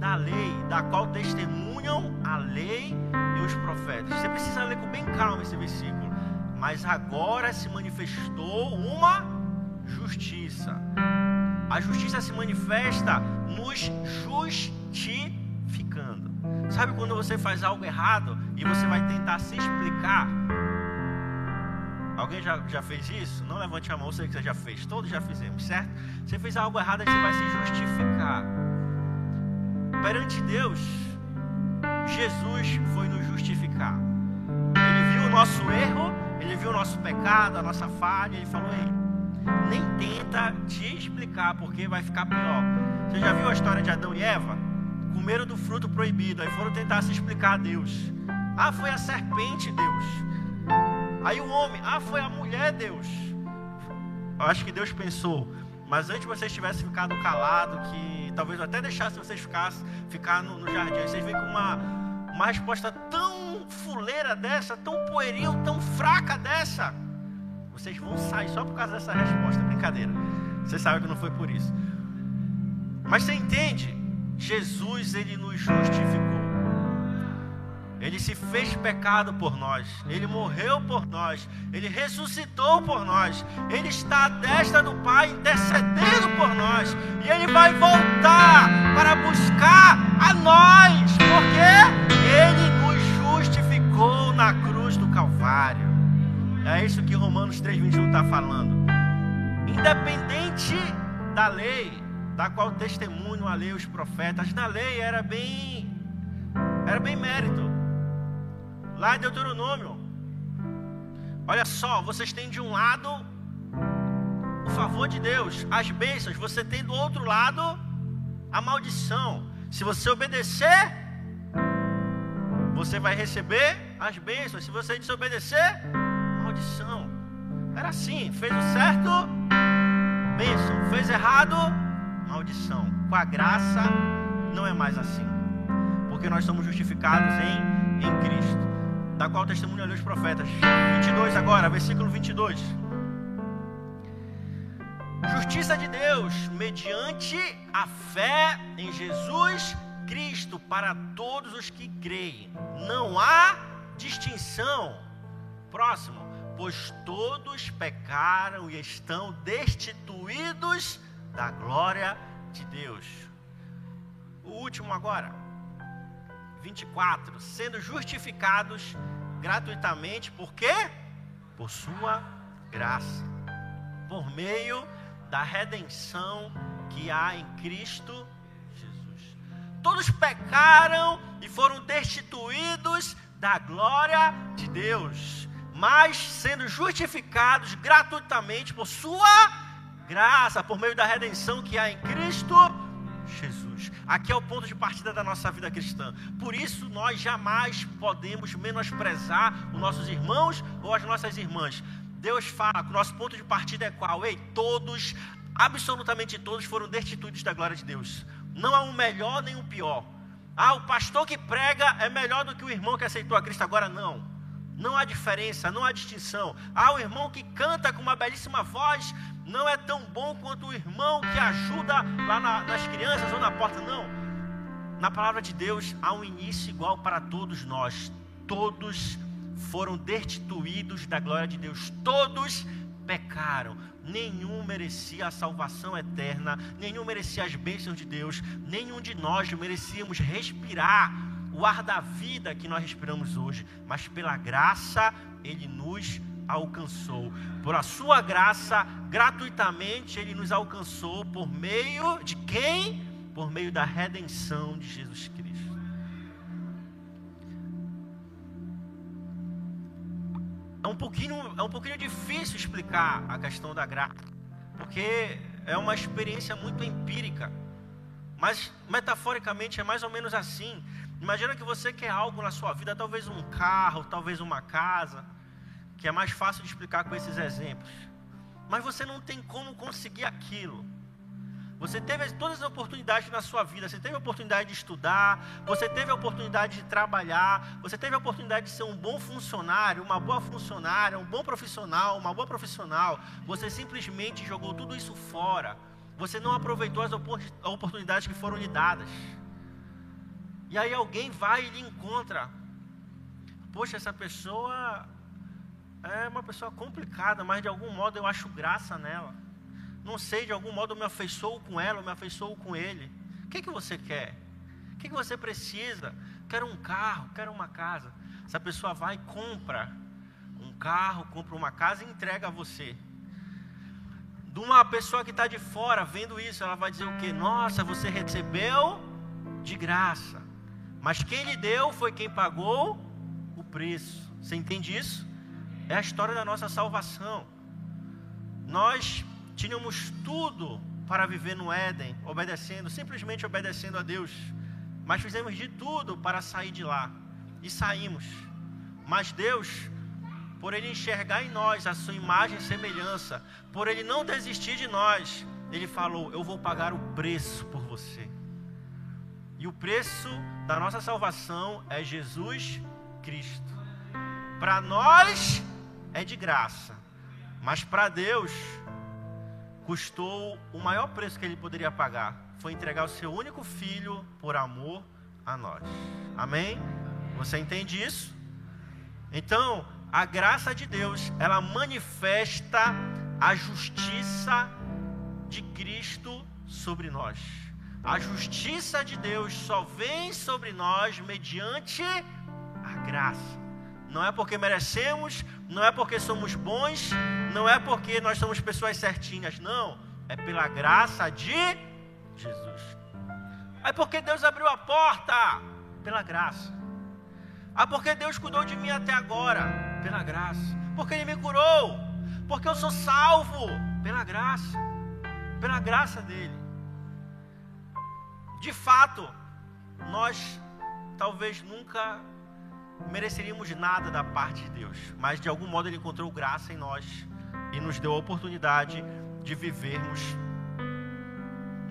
[0.00, 2.92] da lei, da qual testemunham a lei
[3.38, 4.12] e os profetas.
[4.18, 6.12] Você precisa ler com bem calma esse versículo.
[6.58, 9.33] Mas agora se manifestou uma
[9.86, 10.76] justiça.
[11.70, 13.90] A justiça se manifesta nos
[14.24, 16.32] justificando.
[16.70, 20.26] Sabe quando você faz algo errado e você vai tentar se explicar?
[22.16, 23.44] Alguém já, já fez isso?
[23.44, 24.86] Não levante a mão, sei que você já fez.
[24.86, 25.90] Todos já fizemos, certo?
[26.24, 28.44] Você fez algo errado, você vai se justificar.
[30.02, 30.78] Perante Deus,
[32.06, 33.98] Jesus foi nos justificar.
[34.76, 38.68] Ele viu o nosso erro, ele viu o nosso pecado, a nossa falha, ele falou:
[38.68, 39.03] Ei,
[39.68, 42.62] nem tenta te explicar, porque vai ficar pior.
[43.08, 44.56] Você já viu a história de Adão e Eva?
[45.12, 48.12] Comeram do fruto proibido, aí foram tentar se explicar a Deus.
[48.56, 50.04] Ah, foi a serpente, Deus.
[51.24, 53.06] Aí o homem, ah, foi a mulher, Deus.
[54.38, 55.48] Eu acho que Deus pensou,
[55.88, 60.58] mas antes vocês tivessem ficado calado, que talvez eu até deixasse vocês ficassem, ficar no,
[60.58, 60.94] no jardim.
[60.94, 61.76] Aí vocês veem com uma,
[62.34, 66.94] uma resposta tão fuleira dessa, tão pueril, tão fraca dessa.
[67.74, 69.60] Vocês vão sair só por causa dessa resposta.
[69.64, 70.10] Brincadeira.
[70.64, 71.72] Vocês sabem que não foi por isso.
[73.02, 73.94] Mas você entende?
[74.38, 76.34] Jesus, ele nos justificou.
[78.00, 83.88] Ele se fez pecado por nós, ele morreu por nós, ele ressuscitou por nós, ele
[83.88, 90.34] está à destra do Pai intercedendo por nós, e ele vai voltar para buscar a
[90.34, 92.73] nós, porque ele
[97.34, 98.72] Romanos 3,21 está falando.
[99.66, 100.76] Independente
[101.34, 101.92] da lei,
[102.36, 105.90] da qual testemunham a lei os profetas, na lei era bem,
[106.86, 107.64] era bem mérito.
[108.96, 109.98] Lá em Deuteronômio,
[111.48, 113.10] olha só, vocês têm de um lado
[114.64, 117.62] o favor de Deus, as bênçãos, você tem do outro lado
[118.52, 119.50] a maldição.
[119.72, 120.82] Se você obedecer,
[122.76, 124.64] você vai receber as bênçãos.
[124.64, 125.68] Se você desobedecer,
[126.44, 126.93] maldição.
[127.84, 129.10] Era assim, fez o certo,
[130.38, 130.88] bênção.
[130.88, 131.54] Fez errado,
[132.26, 132.90] maldição.
[133.10, 133.82] Com a graça,
[134.54, 135.26] não é mais assim.
[136.08, 138.64] Porque nós somos justificados em, em Cristo
[139.18, 140.48] da qual testemunham os profetas.
[140.94, 142.58] 22 agora, versículo 22.
[145.36, 147.36] Justiça de Deus mediante
[147.70, 152.50] a fé em Jesus Cristo para todos os que creem.
[152.88, 153.56] Não há
[153.98, 154.96] distinção.
[155.70, 161.00] Próximo, pois todos pecaram e estão destituídos
[161.32, 162.16] da glória
[162.52, 163.06] de Deus.
[164.44, 165.44] O último agora.
[166.62, 168.96] 24, sendo justificados
[169.40, 170.72] gratuitamente, por quê?
[171.58, 172.22] Por sua
[172.70, 173.22] graça,
[174.08, 174.82] por meio
[175.28, 176.50] da redenção
[176.88, 178.26] que há em Cristo
[178.74, 179.36] Jesus.
[179.82, 185.43] Todos pecaram e foram destituídos da glória de Deus,
[185.74, 189.52] mas sendo justificados gratuitamente por sua
[190.08, 192.54] graça, por meio da redenção que há em Cristo
[193.26, 193.90] Jesus.
[194.06, 196.14] Aqui é o ponto de partida da nossa vida cristã.
[196.38, 201.82] Por isso, nós jamais podemos menosprezar os nossos irmãos ou as nossas irmãs.
[202.18, 204.24] Deus fala que o nosso ponto de partida é qual?
[204.24, 205.14] Ei, todos,
[205.54, 208.24] absolutamente todos foram destituídos da glória de Deus.
[208.54, 210.04] Não há um melhor nem um pior.
[210.56, 213.62] Ah, o pastor que prega é melhor do que o irmão que aceitou a Cristo
[213.62, 214.33] agora não.
[214.76, 216.54] Não há diferença, não há distinção.
[216.74, 219.14] Ah, o irmão que canta com uma belíssima voz
[219.46, 223.50] não é tão bom quanto o irmão que ajuda lá na, nas crianças ou na
[223.50, 224.04] porta, não.
[225.00, 228.10] Na palavra de Deus há um início igual para todos nós.
[228.46, 229.18] Todos
[229.70, 231.90] foram destituídos da glória de Deus.
[232.02, 232.66] Todos
[233.06, 233.76] pecaram.
[234.02, 240.18] Nenhum merecia a salvação eterna, nenhum merecia as bênçãos de Deus, nenhum de nós merecíamos
[240.18, 241.10] respirar
[241.54, 247.32] o ar da vida que nós respiramos hoje, mas pela graça Ele nos alcançou.
[247.62, 253.00] Por a sua graça, gratuitamente, Ele nos alcançou por meio de quem?
[253.34, 255.44] Por meio da redenção de Jesus Cristo.
[260.82, 264.14] É um pouquinho, é um pouquinho difícil explicar a questão da graça,
[264.76, 267.50] porque é uma experiência muito empírica.
[268.38, 270.84] Mas metaforicamente é mais ou menos assim.
[271.24, 275.24] Imagina que você quer algo na sua vida, talvez um carro, talvez uma casa
[275.96, 277.90] que é mais fácil de explicar com esses exemplos.
[278.68, 280.84] Mas você não tem como conseguir aquilo.
[281.78, 283.88] Você teve todas as oportunidades na sua vida.
[283.88, 288.18] Você teve a oportunidade de estudar, você teve a oportunidade de trabalhar, você teve a
[288.18, 293.18] oportunidade de ser um bom funcionário, uma boa funcionária, um bom profissional, uma boa profissional.
[293.46, 295.78] Você simplesmente jogou tudo isso fora.
[296.18, 299.08] Você não aproveitou as oportunidades que foram lhe dadas.
[300.74, 302.50] E aí alguém vai e lhe encontra.
[303.72, 305.06] Poxa, essa pessoa
[306.02, 309.32] é uma pessoa complicada, mas de algum modo eu acho graça nela.
[310.02, 313.08] Não sei, de algum modo eu me afeiçoo com ela, eu me afeiçoo com ele.
[313.44, 314.34] O que, que você quer?
[314.94, 316.12] O que, que você precisa?
[316.48, 318.12] Quero um carro, quero uma casa.
[318.44, 319.92] Essa pessoa vai e compra
[320.60, 322.96] um carro, compra uma casa e entrega a você.
[324.46, 327.32] De uma pessoa que está de fora vendo isso, ela vai dizer o quê?
[327.32, 329.00] Nossa, você recebeu
[329.62, 330.43] de graça.
[331.04, 332.98] Mas quem lhe deu foi quem pagou
[333.54, 334.22] o preço.
[334.40, 335.18] Você entende isso?
[335.86, 337.46] É a história da nossa salvação.
[338.66, 339.22] Nós
[339.54, 344.32] tínhamos tudo para viver no Éden, obedecendo, simplesmente obedecendo a Deus.
[345.04, 347.10] Mas fizemos de tudo para sair de lá.
[347.62, 348.24] E saímos.
[349.06, 349.68] Mas Deus,
[350.58, 354.88] por Ele enxergar em nós a sua imagem e semelhança, por Ele não desistir de
[354.88, 358.26] nós, Ele falou: Eu vou pagar o preço por você.
[359.58, 360.30] E o preço
[360.66, 362.80] da nossa salvação é Jesus
[363.22, 363.74] Cristo.
[364.58, 365.62] Para nós,
[366.12, 366.96] é de graça.
[367.60, 368.50] Mas para Deus,
[369.84, 372.36] custou o maior preço que ele poderia pagar.
[372.58, 375.02] Foi entregar o seu único filho por amor
[375.44, 375.82] a nós.
[376.36, 376.78] Amém?
[377.36, 378.34] Você entende isso?
[379.32, 382.94] Então, a graça de Deus, ela manifesta
[383.40, 384.70] a justiça
[385.48, 387.63] de Cristo sobre nós.
[388.04, 393.58] A justiça de Deus só vem sobre nós mediante a graça.
[394.10, 397.10] Não é porque merecemos, não é porque somos bons,
[397.54, 399.98] não é porque nós somos pessoas certinhas, não.
[400.28, 401.56] É pela graça de
[402.36, 402.82] Jesus.
[403.82, 405.62] É porque Deus abriu a porta,
[406.02, 406.72] pela graça.
[407.74, 409.62] Ah, porque Deus cuidou de mim até agora,
[410.02, 410.76] pela graça.
[410.94, 411.98] Porque Ele me curou,
[412.46, 413.66] porque eu sou salvo,
[414.02, 414.78] pela graça,
[415.58, 416.63] pela graça dEle.
[418.64, 419.22] De fato,
[420.10, 420.58] nós
[421.18, 422.18] talvez nunca
[423.10, 427.04] mereceríamos nada da parte de Deus, mas de algum modo Ele encontrou graça em nós
[427.74, 429.04] e nos deu a oportunidade
[429.42, 430.20] de vivermos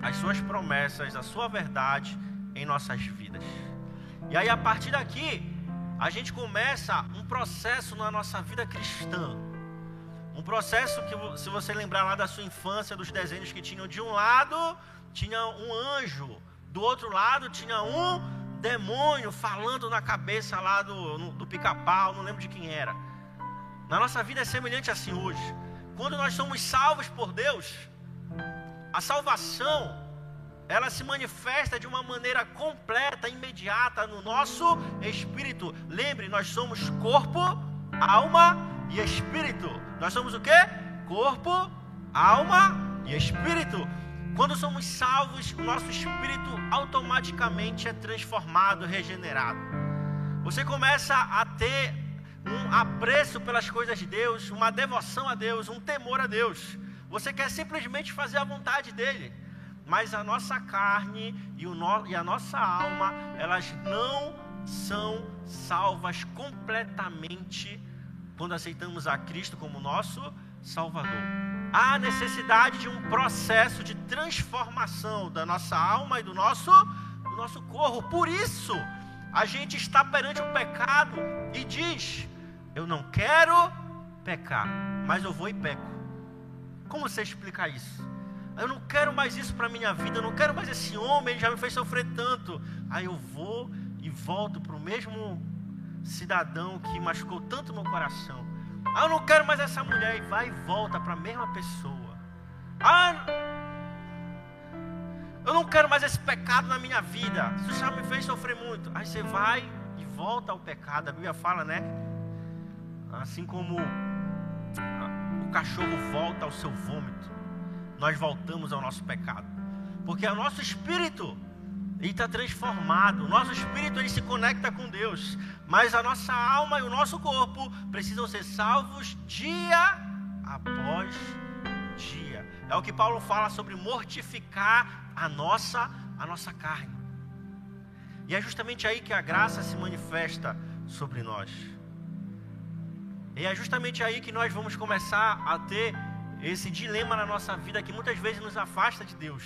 [0.02, 2.18] as Suas promessas, a Sua verdade
[2.56, 3.44] em nossas vidas.
[4.28, 5.30] E aí, a partir daqui,
[5.96, 9.36] a gente começa um processo na nossa vida cristã.
[10.34, 14.00] Um processo que, se você lembrar lá da sua infância, dos desenhos que tinham de
[14.00, 14.76] um lado,
[15.12, 16.42] tinha um anjo,
[16.74, 18.20] do outro lado, tinha um
[18.60, 22.92] demônio falando na cabeça lá do, do pica-pau, não lembro de quem era.
[23.88, 25.44] Na nossa vida é semelhante assim hoje.
[25.96, 27.72] Quando nós somos salvos por Deus,
[28.92, 29.78] a salvação
[30.68, 35.72] ela se manifesta de uma maneira completa, imediata no nosso espírito.
[35.88, 37.38] Lembre, nós somos corpo,
[38.00, 38.58] alma
[38.90, 39.70] e espírito.
[40.00, 40.50] Nós somos o que?
[41.06, 41.70] Corpo,
[42.12, 43.78] alma e espírito.
[44.36, 49.60] Quando somos salvos, o nosso espírito automaticamente é transformado, regenerado.
[50.42, 51.94] Você começa a ter
[52.44, 56.76] um apreço pelas coisas de Deus, uma devoção a Deus, um temor a Deus.
[57.08, 59.32] Você quer simplesmente fazer a vontade dEle.
[59.86, 64.34] Mas a nossa carne e, no, e a nossa alma, elas não
[64.66, 67.80] são salvas completamente
[68.36, 70.20] quando aceitamos a Cristo como nosso
[70.64, 76.70] Salvador há necessidade de um processo de transformação da nossa alma e do nosso,
[77.24, 78.08] do nosso corpo.
[78.08, 78.72] Por isso,
[79.32, 81.16] a gente está perante o pecado
[81.52, 82.28] e diz:
[82.76, 83.54] Eu não quero
[84.24, 84.68] pecar,
[85.06, 85.82] mas eu vou e peco.
[86.88, 88.02] Como você explica isso?
[88.56, 91.40] Eu não quero mais isso para minha vida, eu não quero mais esse homem, ele
[91.40, 92.62] já me fez sofrer tanto.
[92.88, 93.68] Aí eu vou
[94.00, 95.42] e volto para o mesmo
[96.04, 98.53] cidadão que machucou tanto meu coração.
[98.94, 100.16] Ah, eu não quero mais essa mulher.
[100.16, 102.16] E vai e volta para a mesma pessoa.
[102.80, 103.14] Ah,
[105.44, 107.52] eu não quero mais esse pecado na minha vida.
[107.60, 108.90] Isso já me fez sofrer muito.
[108.94, 111.08] Aí você vai e volta ao pecado.
[111.08, 111.82] A Bíblia fala, né?
[113.12, 117.30] Assim como o cachorro volta ao seu vômito,
[117.98, 119.46] nós voltamos ao nosso pecado.
[120.06, 121.36] Porque é o nosso espírito
[121.98, 123.24] ele está transformado.
[123.24, 127.18] O nosso espírito ele se conecta com Deus, mas a nossa alma e o nosso
[127.18, 129.98] corpo precisam ser salvos dia
[130.44, 131.14] após
[131.96, 132.46] dia.
[132.68, 136.94] É o que Paulo fala sobre mortificar a nossa a nossa carne.
[138.28, 141.50] E é justamente aí que a graça se manifesta sobre nós.
[143.36, 145.94] E é justamente aí que nós vamos começar a ter
[146.42, 149.44] esse dilema na nossa vida que muitas vezes nos afasta de Deus.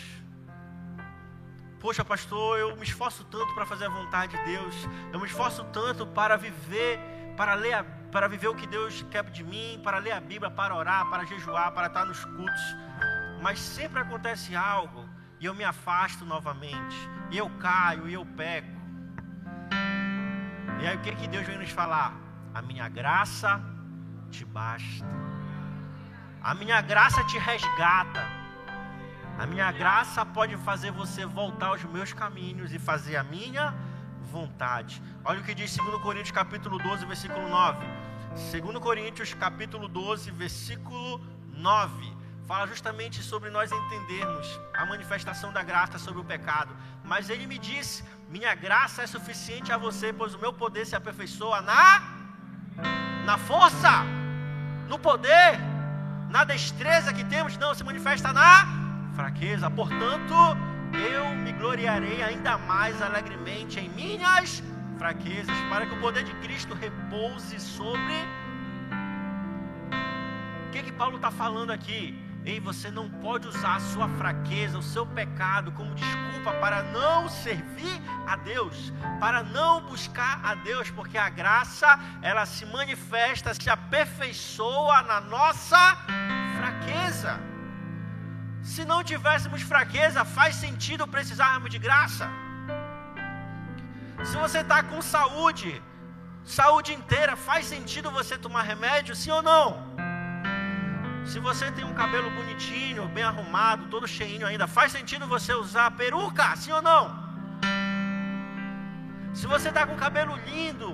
[1.80, 4.74] Poxa, pastor, eu me esforço tanto para fazer a vontade de Deus.
[5.12, 6.98] Eu me esforço tanto para viver,
[7.36, 10.74] para ler, para viver o que Deus quer de mim, para ler a Bíblia, para
[10.74, 12.76] orar, para jejuar, para estar nos cultos.
[13.40, 16.96] Mas sempre acontece algo e eu me afasto novamente.
[17.30, 18.76] E eu caio e eu peco.
[20.80, 22.12] E aí o que, que Deus vem nos falar?
[22.52, 23.60] A minha graça
[24.30, 25.06] te basta.
[26.42, 28.37] A minha graça te resgata.
[29.38, 33.72] A minha graça pode fazer você voltar aos meus caminhos e fazer a minha
[34.32, 35.00] vontade.
[35.24, 37.86] Olha o que diz 2 Coríntios capítulo 12, versículo 9.
[38.50, 42.16] 2 Coríntios capítulo 12, versículo 9.
[42.48, 46.74] Fala justamente sobre nós entendermos a manifestação da graça sobre o pecado.
[47.04, 50.96] Mas ele me disse: Minha graça é suficiente a você, pois o meu poder se
[50.96, 52.02] aperfeiçoa na
[53.24, 53.90] na força,
[54.88, 55.60] no poder,
[56.28, 58.87] na destreza que temos, não, se manifesta na
[59.18, 59.68] fraqueza.
[59.68, 60.34] Portanto,
[61.12, 64.62] eu me gloriarei ainda mais alegremente em minhas
[64.96, 68.14] fraquezas, para que o poder de Cristo repouse sobre.
[70.66, 72.16] O que, que Paulo está falando aqui?
[72.44, 77.28] Ei, você não pode usar a sua fraqueza, o seu pecado, como desculpa para não
[77.28, 83.68] servir a Deus, para não buscar a Deus, porque a graça, ela se manifesta, se
[83.68, 85.98] aperfeiçoa na nossa
[86.56, 87.47] fraqueza.
[88.62, 92.28] Se não tivéssemos fraqueza, faz sentido precisarmos de graça.
[94.24, 95.82] Se você está com saúde,
[96.44, 99.98] saúde inteira, faz sentido você tomar remédio, sim ou não?
[101.24, 105.90] Se você tem um cabelo bonitinho, bem arrumado, todo cheinho ainda, faz sentido você usar
[105.92, 107.28] peruca, sim ou não?
[109.34, 110.90] Se você está com cabelo lindo,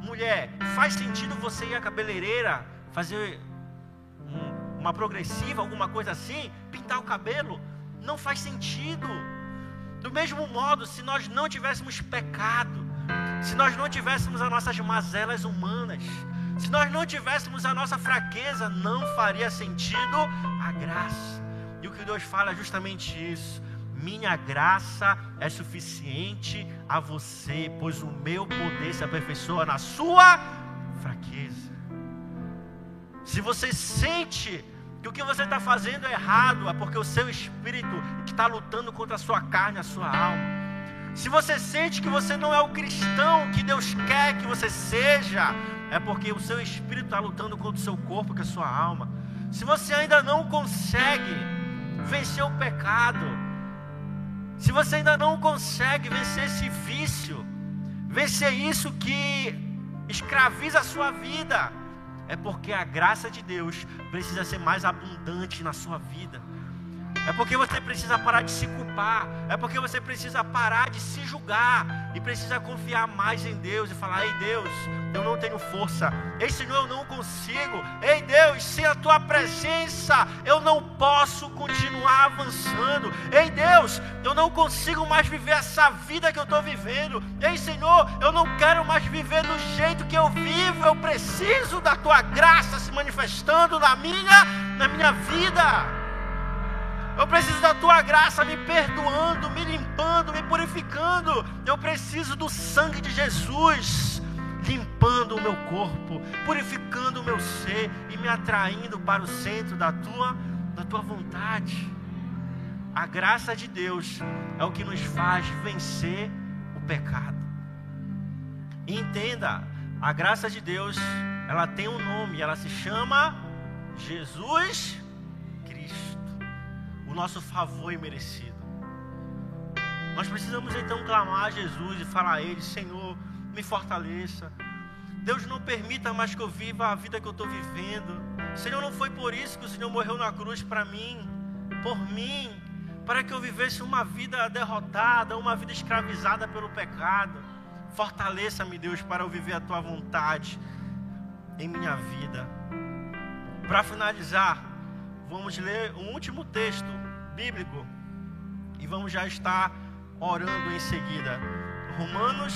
[0.00, 3.38] mulher, faz sentido você ir à cabeleireira, fazer
[4.86, 7.60] uma progressiva, alguma coisa assim, pintar o cabelo?
[8.00, 9.08] Não faz sentido.
[10.00, 12.86] Do mesmo modo, se nós não tivéssemos pecado,
[13.42, 16.02] se nós não tivéssemos as nossas mazelas humanas,
[16.56, 20.18] se nós não tivéssemos a nossa fraqueza, não faria sentido
[20.62, 21.42] a graça.
[21.82, 23.60] E o que Deus fala é justamente isso.
[23.92, 30.38] Minha graça é suficiente a você, pois o meu poder se aperfeiçoa na sua
[31.02, 31.72] fraqueza.
[33.24, 34.64] Se você sente
[35.06, 38.92] que o que você está fazendo é errado, é porque o seu espírito está lutando
[38.92, 40.42] contra a sua carne, a sua alma.
[41.14, 45.54] Se você sente que você não é o cristão que Deus quer que você seja,
[45.92, 49.08] é porque o seu espírito está lutando contra o seu corpo, com a sua alma.
[49.52, 51.36] Se você ainda não consegue
[52.04, 53.26] vencer o pecado,
[54.58, 57.46] se você ainda não consegue vencer esse vício,
[58.08, 59.54] vencer isso que
[60.08, 61.70] escraviza a sua vida,
[62.28, 66.40] é porque a graça de Deus precisa ser mais abundante na sua vida.
[67.26, 69.26] É porque você precisa parar de se culpar.
[69.48, 72.12] É porque você precisa parar de se julgar.
[72.14, 74.70] E precisa confiar mais em Deus e falar: Ei Deus,
[75.12, 76.12] eu não tenho força.
[76.38, 77.84] Ei Senhor, eu não consigo.
[78.00, 83.12] Ei Deus, sem a tua presença, eu não posso continuar avançando.
[83.32, 87.22] Ei Deus, eu não consigo mais viver essa vida que eu estou vivendo.
[87.42, 90.84] Ei Senhor, eu não quero mais viver do jeito que eu vivo.
[90.84, 94.44] Eu preciso da tua graça se manifestando na minha,
[94.78, 96.05] na minha vida.
[97.18, 101.44] Eu preciso da tua graça me perdoando, me limpando, me purificando.
[101.64, 104.20] Eu preciso do sangue de Jesus
[104.64, 109.92] limpando o meu corpo, purificando o meu ser e me atraindo para o centro da
[109.92, 110.36] tua,
[110.74, 111.90] da tua vontade.
[112.94, 114.20] A graça de Deus
[114.58, 116.30] é o que nos faz vencer
[116.76, 117.36] o pecado.
[118.86, 119.62] E entenda,
[120.00, 120.96] a graça de Deus,
[121.48, 123.34] ela tem um nome, ela se chama
[123.96, 125.05] Jesus
[127.16, 128.54] nosso favor imerecido.
[130.14, 133.16] Nós precisamos então clamar a Jesus e falar a Ele: Senhor,
[133.54, 134.52] me fortaleça.
[135.24, 138.22] Deus não permita mais que eu viva a vida que eu estou vivendo.
[138.54, 141.28] Senhor, não foi por isso que o Senhor morreu na cruz para mim,
[141.82, 142.50] por mim,
[143.04, 147.42] para que eu vivesse uma vida derrotada, uma vida escravizada pelo pecado.
[147.94, 150.60] Fortaleça-me, Deus, para eu viver a tua vontade
[151.58, 152.46] em minha vida.
[153.66, 154.62] Para finalizar,
[155.28, 157.05] vamos ler um último texto
[157.36, 157.86] bíblico
[158.78, 159.70] e vamos já estar
[160.18, 161.38] orando em seguida.
[161.98, 162.54] Romanos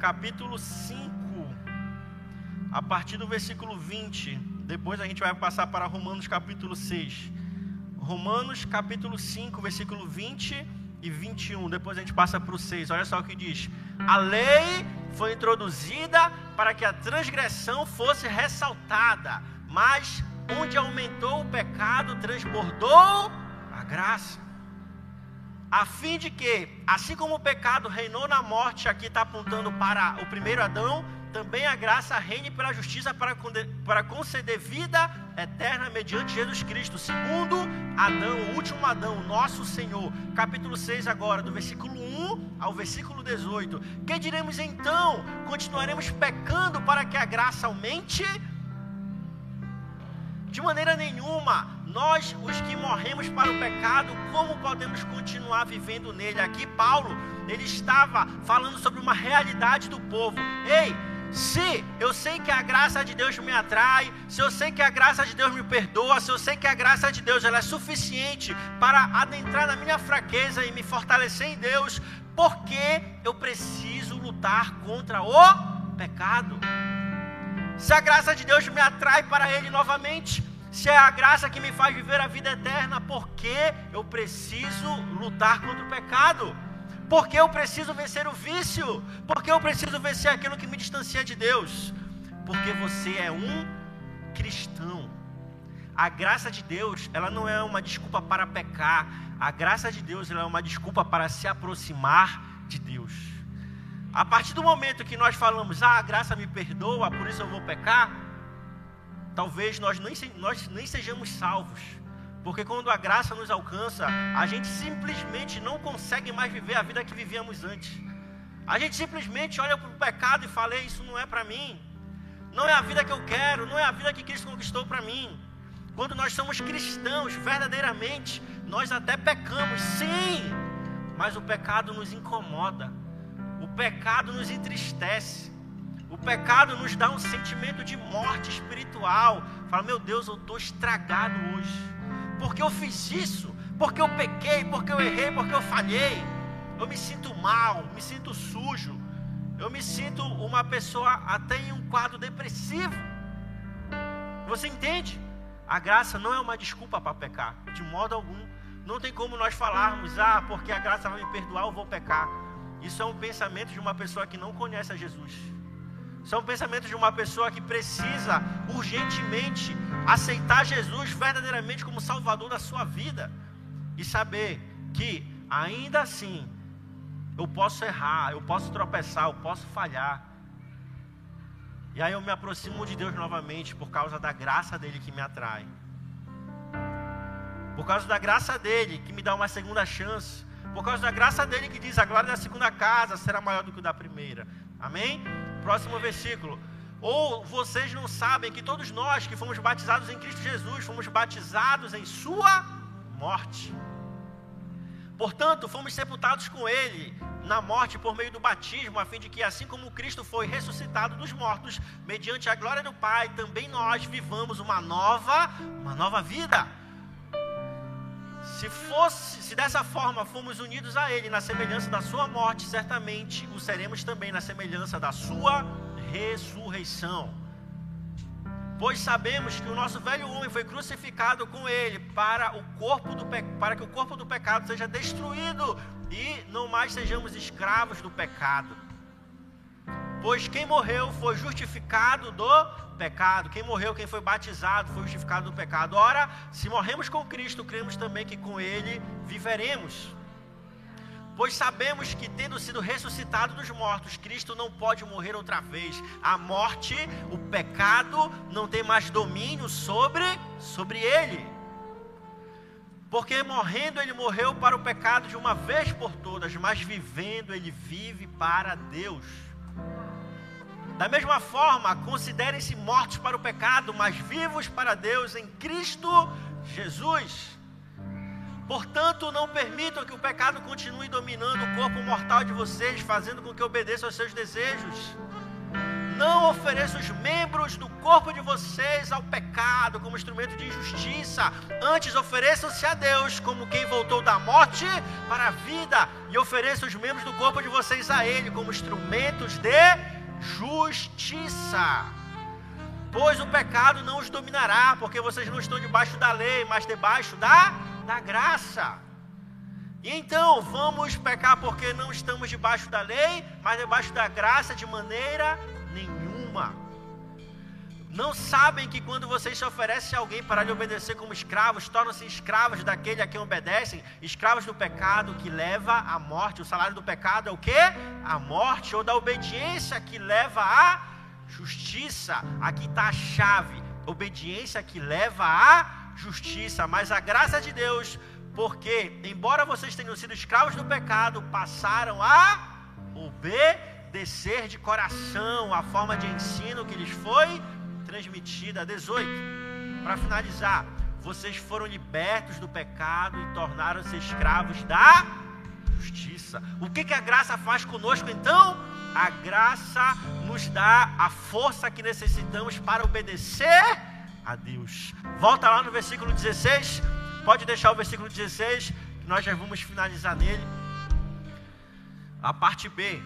[0.00, 1.10] capítulo 5,
[2.72, 4.34] a partir do versículo 20.
[4.72, 7.30] Depois a gente vai passar para Romanos capítulo 6.
[7.98, 10.66] Romanos capítulo 5, versículo 20
[11.00, 11.70] e 21.
[11.70, 12.90] Depois a gente passa para o 6.
[12.90, 13.70] Olha só o que diz:
[14.08, 20.24] A lei foi introduzida para que a transgressão fosse ressaltada, mas
[20.60, 23.30] onde aumentou o pecado, transbordou
[23.94, 24.38] graça,
[25.80, 26.52] a fim de que,
[26.86, 31.64] assim como o pecado reinou na morte, aqui está apontando para o primeiro Adão, também
[31.66, 33.36] a graça reine pela justiça para,
[33.84, 35.00] para conceder vida
[35.36, 37.56] eterna mediante Jesus Cristo, segundo
[37.96, 40.12] Adão, o último Adão, nosso Senhor.
[40.34, 43.80] Capítulo 6 agora, do versículo 1 ao versículo 18.
[44.06, 45.24] Que diremos então?
[45.46, 48.24] Continuaremos pecando para que a graça aumente?
[50.46, 51.79] De maneira nenhuma.
[51.92, 56.40] Nós, os que morremos para o pecado, como podemos continuar vivendo nele?
[56.40, 57.10] Aqui Paulo,
[57.48, 60.36] ele estava falando sobre uma realidade do povo.
[60.66, 60.94] Ei,
[61.32, 64.88] se eu sei que a graça de Deus me atrai, se eu sei que a
[64.88, 67.62] graça de Deus me perdoa, se eu sei que a graça de Deus ela é
[67.62, 72.00] suficiente para adentrar na minha fraqueza e me fortalecer em Deus,
[72.36, 76.56] por que eu preciso lutar contra o pecado?
[77.76, 81.60] Se a graça de Deus me atrai para Ele novamente, se é a graça que
[81.60, 83.56] me faz viver a vida eterna, por que
[83.92, 86.56] eu preciso lutar contra o pecado?
[87.08, 89.02] Porque eu preciso vencer o vício?
[89.26, 91.92] Porque eu preciso vencer aquilo que me distancia de Deus?
[92.46, 93.66] Porque você é um
[94.32, 95.10] cristão.
[95.96, 99.06] A graça de Deus, ela não é uma desculpa para pecar.
[99.40, 103.12] A graça de Deus, ela é uma desculpa para se aproximar de Deus.
[104.12, 107.48] A partir do momento que nós falamos, ah, a graça me perdoa, por isso eu
[107.48, 108.10] vou pecar,
[109.34, 111.80] talvez nós nem, nós nem sejamos salvos.
[112.42, 114.06] Porque quando a graça nos alcança,
[114.36, 117.92] a gente simplesmente não consegue mais viver a vida que vivíamos antes.
[118.66, 121.78] A gente simplesmente olha para o pecado e fala: Isso não é para mim.
[122.52, 125.00] Não é a vida que eu quero, não é a vida que Cristo conquistou para
[125.02, 125.38] mim.
[125.94, 130.50] Quando nós somos cristãos, verdadeiramente, nós até pecamos, sim,
[131.16, 132.92] mas o pecado nos incomoda,
[133.60, 135.49] o pecado nos entristece,
[136.20, 139.42] pecado nos dá um sentimento de morte espiritual.
[139.68, 141.90] Fala, meu Deus, eu estou estragado hoje
[142.40, 146.24] porque eu fiz isso, porque eu pequei, porque eu errei, porque eu falhei.
[146.78, 148.98] Eu me sinto mal, me sinto sujo.
[149.58, 152.94] Eu me sinto uma pessoa até em um quadro depressivo.
[154.48, 155.20] Você entende?
[155.68, 158.48] A graça não é uma desculpa para pecar, de modo algum.
[158.86, 162.26] Não tem como nós falarmos, ah, porque a graça vai me perdoar, eu vou pecar.
[162.80, 165.34] Isso é um pensamento de uma pessoa que não conhece a Jesus.
[166.24, 172.84] São pensamentos de uma pessoa que precisa urgentemente aceitar Jesus verdadeiramente como Salvador da sua
[172.84, 173.30] vida
[173.96, 174.60] e saber
[174.92, 176.48] que ainda assim
[177.38, 180.22] eu posso errar, eu posso tropeçar, eu posso falhar.
[181.94, 185.20] E aí eu me aproximo de Deus novamente por causa da graça dele que me
[185.20, 185.66] atrai.
[187.74, 190.44] Por causa da graça dele que me dá uma segunda chance.
[190.74, 193.72] Por causa da graça dele que diz: a glória da segunda casa será maior do
[193.72, 194.46] que o da primeira.
[194.78, 195.20] Amém?
[195.62, 196.58] Próximo versículo.
[197.00, 201.94] Ou vocês não sabem que todos nós que fomos batizados em Cristo Jesus, fomos batizados
[201.94, 202.64] em Sua
[203.18, 203.72] morte.
[205.16, 209.42] Portanto, fomos sepultados com Ele na morte por meio do batismo, a fim de que,
[209.42, 214.60] assim como Cristo foi ressuscitado dos mortos, mediante a glória do Pai, também nós vivamos
[214.60, 215.50] uma nova,
[215.80, 216.66] uma nova vida.
[218.42, 223.46] Se fosse, se dessa forma fomos unidos a Ele na semelhança da Sua morte, certamente
[223.54, 225.64] o seremos também na semelhança da Sua
[226.10, 227.34] ressurreição.
[228.78, 233.26] Pois sabemos que o nosso velho homem foi crucificado com Ele para o corpo do
[233.58, 235.78] para que o corpo do pecado seja destruído
[236.10, 238.74] e não mais sejamos escravos do pecado.
[240.22, 242.64] Pois quem morreu foi justificado do
[242.98, 243.48] pecado.
[243.48, 245.96] Quem morreu, quem foi batizado, foi justificado do pecado.
[245.96, 250.14] Ora, se morremos com Cristo, cremos também que com Ele viveremos.
[251.40, 256.02] Pois sabemos que, tendo sido ressuscitado dos mortos, Cristo não pode morrer outra vez.
[256.22, 256.94] A morte,
[257.30, 260.24] o pecado, não tem mais domínio sobre,
[260.58, 261.42] sobre ele.
[263.08, 267.70] Porque morrendo, ele morreu para o pecado de uma vez por todas, mas vivendo, ele
[267.70, 269.24] vive para Deus.
[270.98, 276.08] Da mesma forma, considerem-se mortos para o pecado, mas vivos para Deus em Cristo
[276.64, 277.58] Jesus.
[278.68, 283.54] Portanto, não permitam que o pecado continue dominando o corpo mortal de vocês, fazendo com
[283.54, 285.16] que obedeçam aos seus desejos.
[286.20, 291.50] Não ofereçam os membros do corpo de vocês ao pecado como instrumento de injustiça.
[291.82, 294.84] Antes, ofereçam-se a Deus como quem voltou da morte
[295.30, 296.06] para a vida.
[296.28, 299.80] E ofereçam os membros do corpo de vocês a Ele como instrumentos de
[300.58, 302.04] justiça.
[303.10, 307.34] Pois o pecado não os dominará, porque vocês não estão debaixo da lei, mas debaixo
[307.36, 307.72] da,
[308.06, 308.98] da graça.
[310.02, 314.84] E então, vamos pecar porque não estamos debaixo da lei, mas debaixo da graça de
[314.84, 315.58] maneira
[315.92, 316.74] nenhuma.
[318.10, 322.26] Não sabem que quando vocês se oferecem a alguém para lhe obedecer como escravos, tornam-se
[322.26, 326.60] escravos daquele a quem obedecem, escravos do pecado que leva à morte.
[326.60, 327.80] O salário do pecado é o que?
[328.24, 331.00] A morte, ou da obediência que leva à
[331.46, 333.80] justiça, aqui está a chave.
[334.04, 338.18] Obediência que leva à justiça, mas a graça de Deus,
[338.56, 342.58] porque, embora vocês tenham sido escravos do pecado, passaram a
[343.14, 343.89] obedecer
[344.68, 347.62] de coração a forma de ensino que lhes foi
[348.04, 348.84] transmitida.
[348.84, 349.28] 18.
[350.02, 350.84] Para finalizar,
[351.22, 355.24] vocês foram libertos do pecado e tornaram-se escravos da
[355.96, 356.62] justiça.
[356.80, 358.76] O que, que a graça faz conosco então?
[359.14, 360.14] A graça
[360.46, 363.98] nos dá a força que necessitamos para obedecer
[364.44, 365.14] a Deus.
[365.38, 367.02] Volta lá no versículo 16.
[367.44, 370.62] Pode deixar o versículo 16, que nós já vamos finalizar nele.
[372.42, 373.22] A parte B.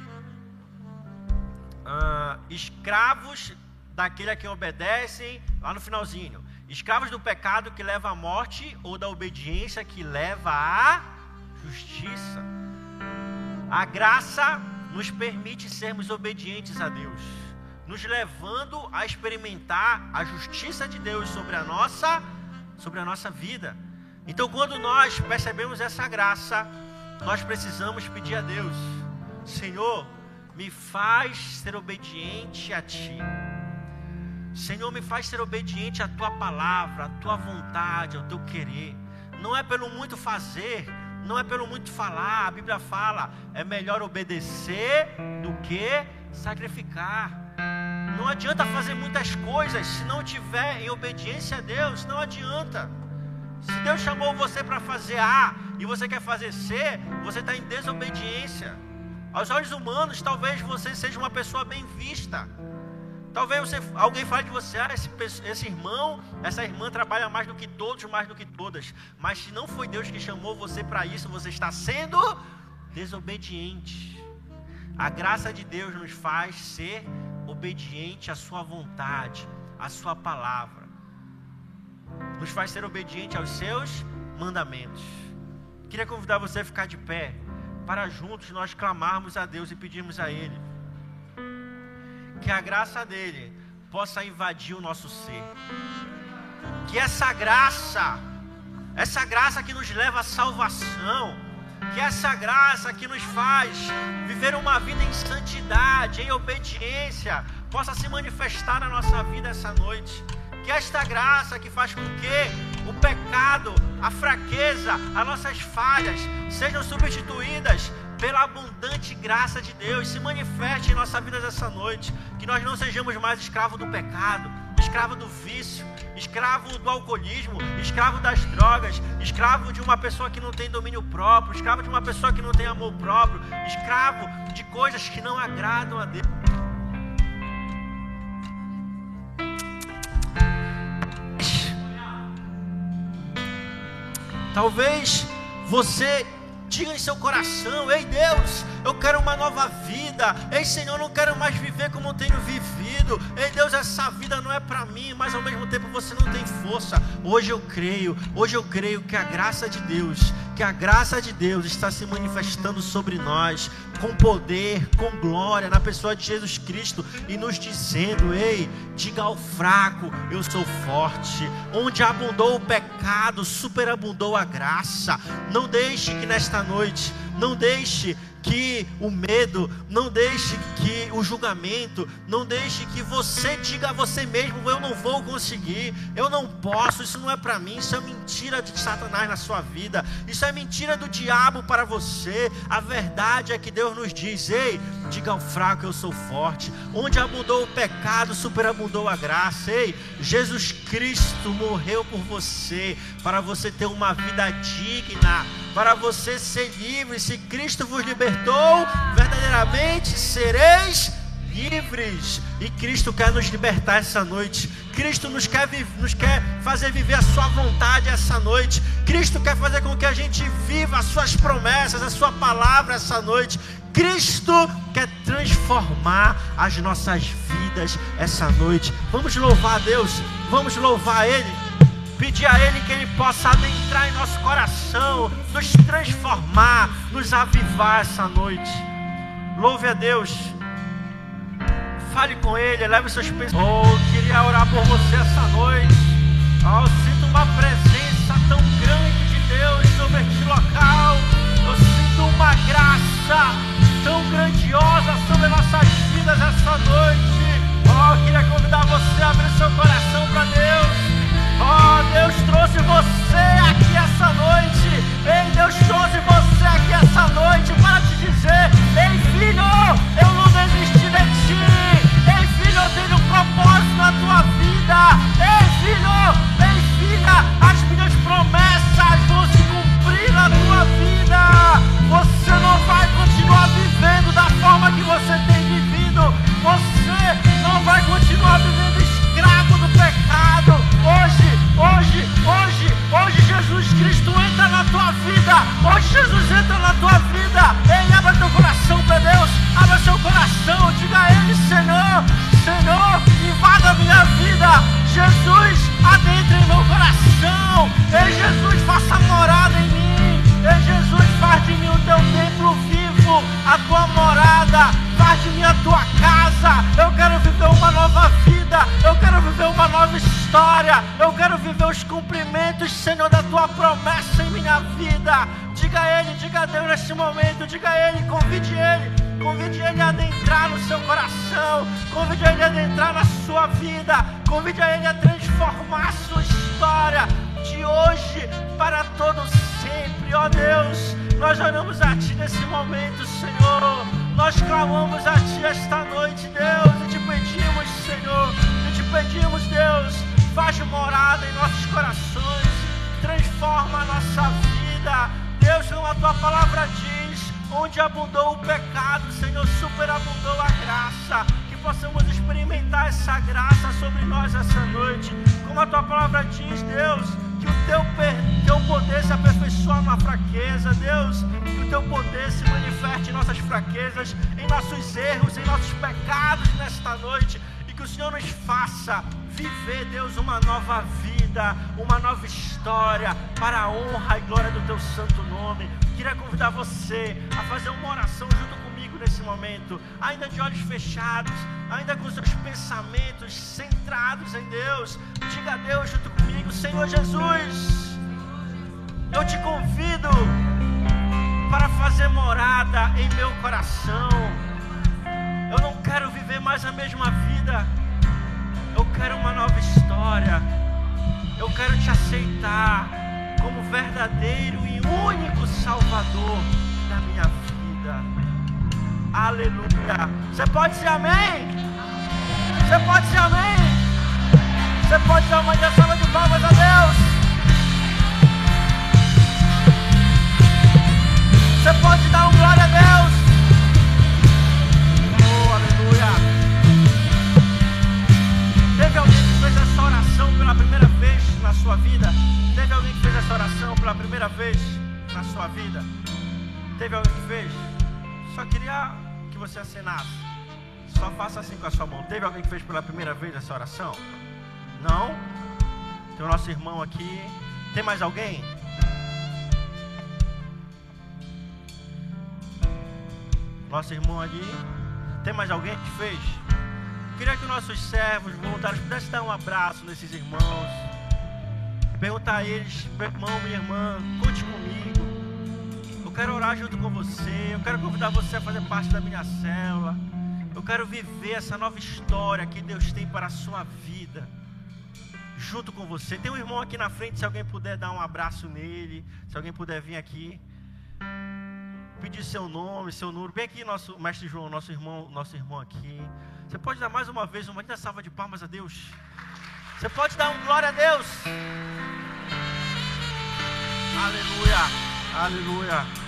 [1.84, 3.54] Uh, escravos
[3.94, 6.44] daquele a quem obedecem, lá no finalzinho.
[6.68, 11.02] Escravos do pecado que leva à morte ou da obediência que leva à
[11.62, 12.42] justiça.
[13.70, 14.60] A graça
[14.92, 17.20] nos permite sermos obedientes a Deus,
[17.86, 22.22] nos levando a experimentar a justiça de Deus sobre a nossa
[22.78, 23.76] sobre a nossa vida.
[24.26, 26.66] Então, quando nós percebemos essa graça,
[27.24, 28.74] nós precisamos pedir a Deus:
[29.44, 30.06] Senhor,
[30.56, 33.18] me faz ser obediente a Ti.
[34.54, 38.96] Senhor, me faz ser obediente à tua palavra, à tua vontade, ao teu querer.
[39.40, 40.86] Não é pelo muito fazer,
[41.26, 42.46] não é pelo muito falar.
[42.46, 45.08] A Bíblia fala: é melhor obedecer
[45.42, 45.88] do que
[46.32, 47.32] sacrificar.
[48.16, 52.88] Não adianta fazer muitas coisas se não tiver em obediência a Deus, não adianta.
[53.60, 56.76] Se Deus chamou você para fazer A e você quer fazer C,
[57.24, 58.76] você está em desobediência.
[59.34, 62.48] Aos olhos humanos, talvez você seja uma pessoa bem vista.
[63.32, 65.10] Talvez você, alguém fale de você, ah, esse,
[65.44, 68.94] esse irmão, essa irmã trabalha mais do que todos, mais do que todas.
[69.18, 72.16] Mas se não foi Deus que chamou você para isso, você está sendo
[72.92, 74.24] desobediente.
[74.96, 77.04] A graça de Deus nos faz ser
[77.48, 79.48] obediente à Sua vontade,
[79.80, 80.84] à Sua palavra.
[82.38, 83.90] Nos faz ser obediente aos Seus
[84.38, 85.02] mandamentos.
[85.90, 87.34] Queria convidar você a ficar de pé,
[87.86, 90.74] para juntos nós clamarmos a Deus e pedirmos a Ele
[92.44, 93.50] que a graça dele
[93.90, 95.42] possa invadir o nosso ser.
[96.88, 98.18] Que essa graça,
[98.94, 101.34] essa graça que nos leva à salvação,
[101.94, 103.70] que essa graça que nos faz
[104.26, 110.22] viver uma vida em santidade, em obediência, possa se manifestar na nossa vida essa noite.
[110.64, 116.18] Que esta graça que faz com que o pecado, a fraqueza, as nossas falhas
[116.50, 122.14] sejam substituídas pela abundante graça de Deus, se manifeste em nossa vida essa noite.
[122.38, 124.50] Que nós não sejamos mais escravos do pecado,
[124.80, 125.84] escravo do vício,
[126.16, 131.54] escravo do alcoolismo, escravo das drogas, escravo de uma pessoa que não tem domínio próprio,
[131.54, 135.98] escravo de uma pessoa que não tem amor próprio, escravo de coisas que não agradam
[135.98, 136.26] a Deus.
[144.54, 145.26] Talvez
[145.68, 146.24] você
[146.74, 150.34] Diga em seu coração: Ei Deus, eu quero uma nova vida.
[150.50, 153.20] Ei Senhor, eu não quero mais viver como eu tenho vivido.
[153.36, 156.44] Ei Deus, essa vida não é para mim, mas ao mesmo tempo você não tem
[156.62, 157.00] força.
[157.22, 161.32] Hoje eu creio, hoje eu creio que a graça de Deus, que a graça de
[161.32, 167.04] Deus está se manifestando sobre nós com poder, com glória na pessoa de Jesus Cristo
[167.28, 171.48] e nos dizendo: Ei, diga ao fraco, eu sou forte.
[171.72, 175.18] Onde abundou o pecado, superabundou a graça.
[175.50, 182.06] Não deixe que nesta noite, não deixe que o medo, não deixe que o julgamento,
[182.28, 187.02] não deixe que você diga a você mesmo: eu não vou conseguir, eu não posso,
[187.02, 190.52] isso não é para mim, isso é mentira de Satanás na sua vida, isso é
[190.52, 192.52] mentira do diabo para você.
[192.68, 194.78] A verdade é que Deus nos diz: ei,
[195.10, 196.70] diga ao fraco: eu sou forte.
[196.92, 199.70] Onde abundou o pecado, superabundou a graça.
[199.70, 206.68] Ei, Jesus Cristo morreu por você, para você ter uma vida digna para você ser
[206.78, 207.18] livre.
[207.18, 211.12] Se Cristo vos libertou, verdadeiramente sereis
[211.52, 212.40] livres.
[212.60, 214.68] E Cristo quer nos libertar essa noite.
[214.94, 215.68] Cristo nos quer,
[215.98, 218.80] nos quer fazer viver a Sua vontade essa noite.
[219.04, 223.20] Cristo quer fazer com que a gente viva as Suas promessas, a Sua palavra essa
[223.20, 223.58] noite.
[223.92, 224.52] Cristo
[224.92, 228.92] quer transformar as nossas vidas essa noite.
[229.12, 230.10] Vamos louvar a Deus,
[230.50, 231.63] vamos louvar Ele.
[232.18, 238.28] Pedir a Ele que Ele possa adentrar em nosso coração, nos transformar, nos avivar essa
[238.28, 238.70] noite.
[239.58, 240.32] Louve a Deus.
[242.12, 243.54] Fale com Ele, leve seus pensamentos.
[243.54, 245.94] Oh, queria orar por você essa noite.
[246.62, 251.16] Oh, sinto uma presença tão grande de Deus sobre este local.
[251.66, 253.54] Eu sinto uma graça
[254.04, 257.34] tão grandiosa sobre nossas vidas essa noite.
[257.86, 258.34] Oh,
[258.98, 261.03] você abrir seu coração para Deus.
[261.60, 265.04] Oh, Deus trouxe você aqui essa noite.
[265.26, 269.62] Ei, Deus trouxe você aqui essa noite para te dizer: Ei, filho,
[270.20, 270.43] eu não
[296.14, 297.74] Jesus entra na tua vida.
[297.90, 299.50] Ei, abra teu coração para Deus.
[299.74, 300.92] Abra seu coração.
[301.00, 302.24] Diga a Ele, Senhor,
[302.64, 304.68] Senhor, invada a minha vida.
[305.12, 307.90] Jesus, adentre em meu coração.
[308.12, 310.42] Ei, Jesus, faça morada em mim.
[310.62, 315.03] Ei, Jesus, faz de mim o teu templo vivo, a tua morada
[315.54, 316.84] mim a tua casa.
[317.00, 318.78] Eu quero viver uma nova vida.
[319.04, 321.02] Eu quero viver uma nova história.
[321.18, 325.48] Eu quero viver os cumprimentos, Senhor, da tua promessa em minha vida.
[325.74, 327.66] Diga a Ele, diga a Deus neste momento.
[327.66, 329.24] Diga a Ele, convide Ele.
[329.42, 331.86] Convide Ele a adentrar no seu coração.
[332.12, 334.24] Convide Ele a adentrar na sua vida.
[334.48, 337.28] Convide a Ele a transformar a sua história
[337.64, 339.40] de hoje para todo
[339.82, 340.34] sempre.
[340.34, 344.06] Ó oh Deus, nós oramos a Ti nesse momento, Senhor.
[344.34, 348.54] Nós clamamos a Ti esta noite, Deus, e te pedimos, Senhor,
[348.88, 350.14] e te pedimos, Deus,
[350.54, 352.68] faz morada em nossos corações,
[353.20, 355.30] transforma a nossa vida.
[355.60, 361.44] Deus, como a Tua palavra diz, onde abundou o pecado, Senhor, superabundou a graça.
[361.68, 365.30] Que possamos experimentar essa graça sobre nós essa noite.
[365.68, 368.04] Como a Tua palavra diz, Deus, que o Teu,
[368.66, 371.44] teu poder se aperfeiçoa na fraqueza, Deus
[371.84, 377.16] o teu poder se manifeste em nossas fraquezas, em nossos erros, em nossos pecados nesta
[377.16, 377.60] noite.
[377.86, 383.82] E que o Senhor nos faça viver, Deus, uma nova vida, uma nova história, para
[383.82, 385.88] a honra e glória do teu santo nome.
[386.16, 388.83] Queria convidar você a fazer uma oração junto comigo
[389.24, 391.54] nesse momento, ainda de olhos fechados,
[391.90, 395.18] ainda com seus pensamentos centrados em Deus.
[395.54, 398.18] Diga a Deus junto comigo, Senhor Jesus,
[399.32, 400.28] eu te convido
[401.70, 404.28] para fazer morada em meu coração.
[405.72, 407.86] Eu não quero viver mais a mesma vida.
[408.94, 410.62] Eu quero uma nova história.
[411.58, 413.08] Eu quero te aceitar
[413.60, 416.58] como verdadeiro e único Salvador
[417.08, 418.53] da minha vida.
[419.34, 420.30] Aleluia.
[420.52, 421.66] Você pode ser amém?
[422.78, 423.76] Você pode ser amém?
[425.02, 427.16] Você pode dar uma salva de palmas a Deus?
[431.82, 433.32] Você pode dar um glória a Deus.
[435.42, 436.30] Oh, aleluia.
[438.96, 442.32] Teve alguém que fez essa oração pela primeira vez na sua vida?
[442.76, 444.78] Teve alguém que fez essa oração pela primeira vez
[445.34, 446.04] na sua vida?
[447.00, 447.72] Teve alguém que fez?
[448.54, 449.23] Só queria
[449.54, 450.28] que você acenasse.
[451.16, 452.22] Só faça assim com a sua mão.
[452.24, 454.12] Teve alguém que fez pela primeira vez essa oração?
[455.00, 455.34] Não?
[456.36, 457.40] Tem o nosso irmão aqui.
[457.94, 458.62] Tem mais alguém?
[463.88, 464.60] nosso irmão ali.
[465.44, 466.40] Tem mais alguém que fez?
[467.38, 470.88] Queria que nossos servos voluntários pudessem dar um abraço nesses irmãos.
[472.18, 475.13] Perguntar a eles, irmão, minha irmã, conte comigo.
[476.34, 477.70] Quero orar junto com você.
[477.72, 480.16] Eu quero convidar você a fazer parte da minha célula.
[480.74, 484.48] Eu quero viver essa nova história que Deus tem para a sua vida.
[485.56, 486.36] Junto com você.
[486.36, 489.24] Tem um irmão aqui na frente, se alguém puder dar um abraço nele.
[489.48, 490.60] Se alguém puder vir aqui
[492.24, 493.52] pedir seu nome, seu número.
[493.52, 496.20] Bem aqui, nosso mestre João, nosso irmão, nosso irmão aqui.
[496.66, 499.10] Você pode dar mais uma vez uma linda salva de palmas a Deus.
[499.98, 501.26] Você pode dar um glória a Deus.
[504.16, 504.80] Aleluia,
[505.34, 506.23] aleluia.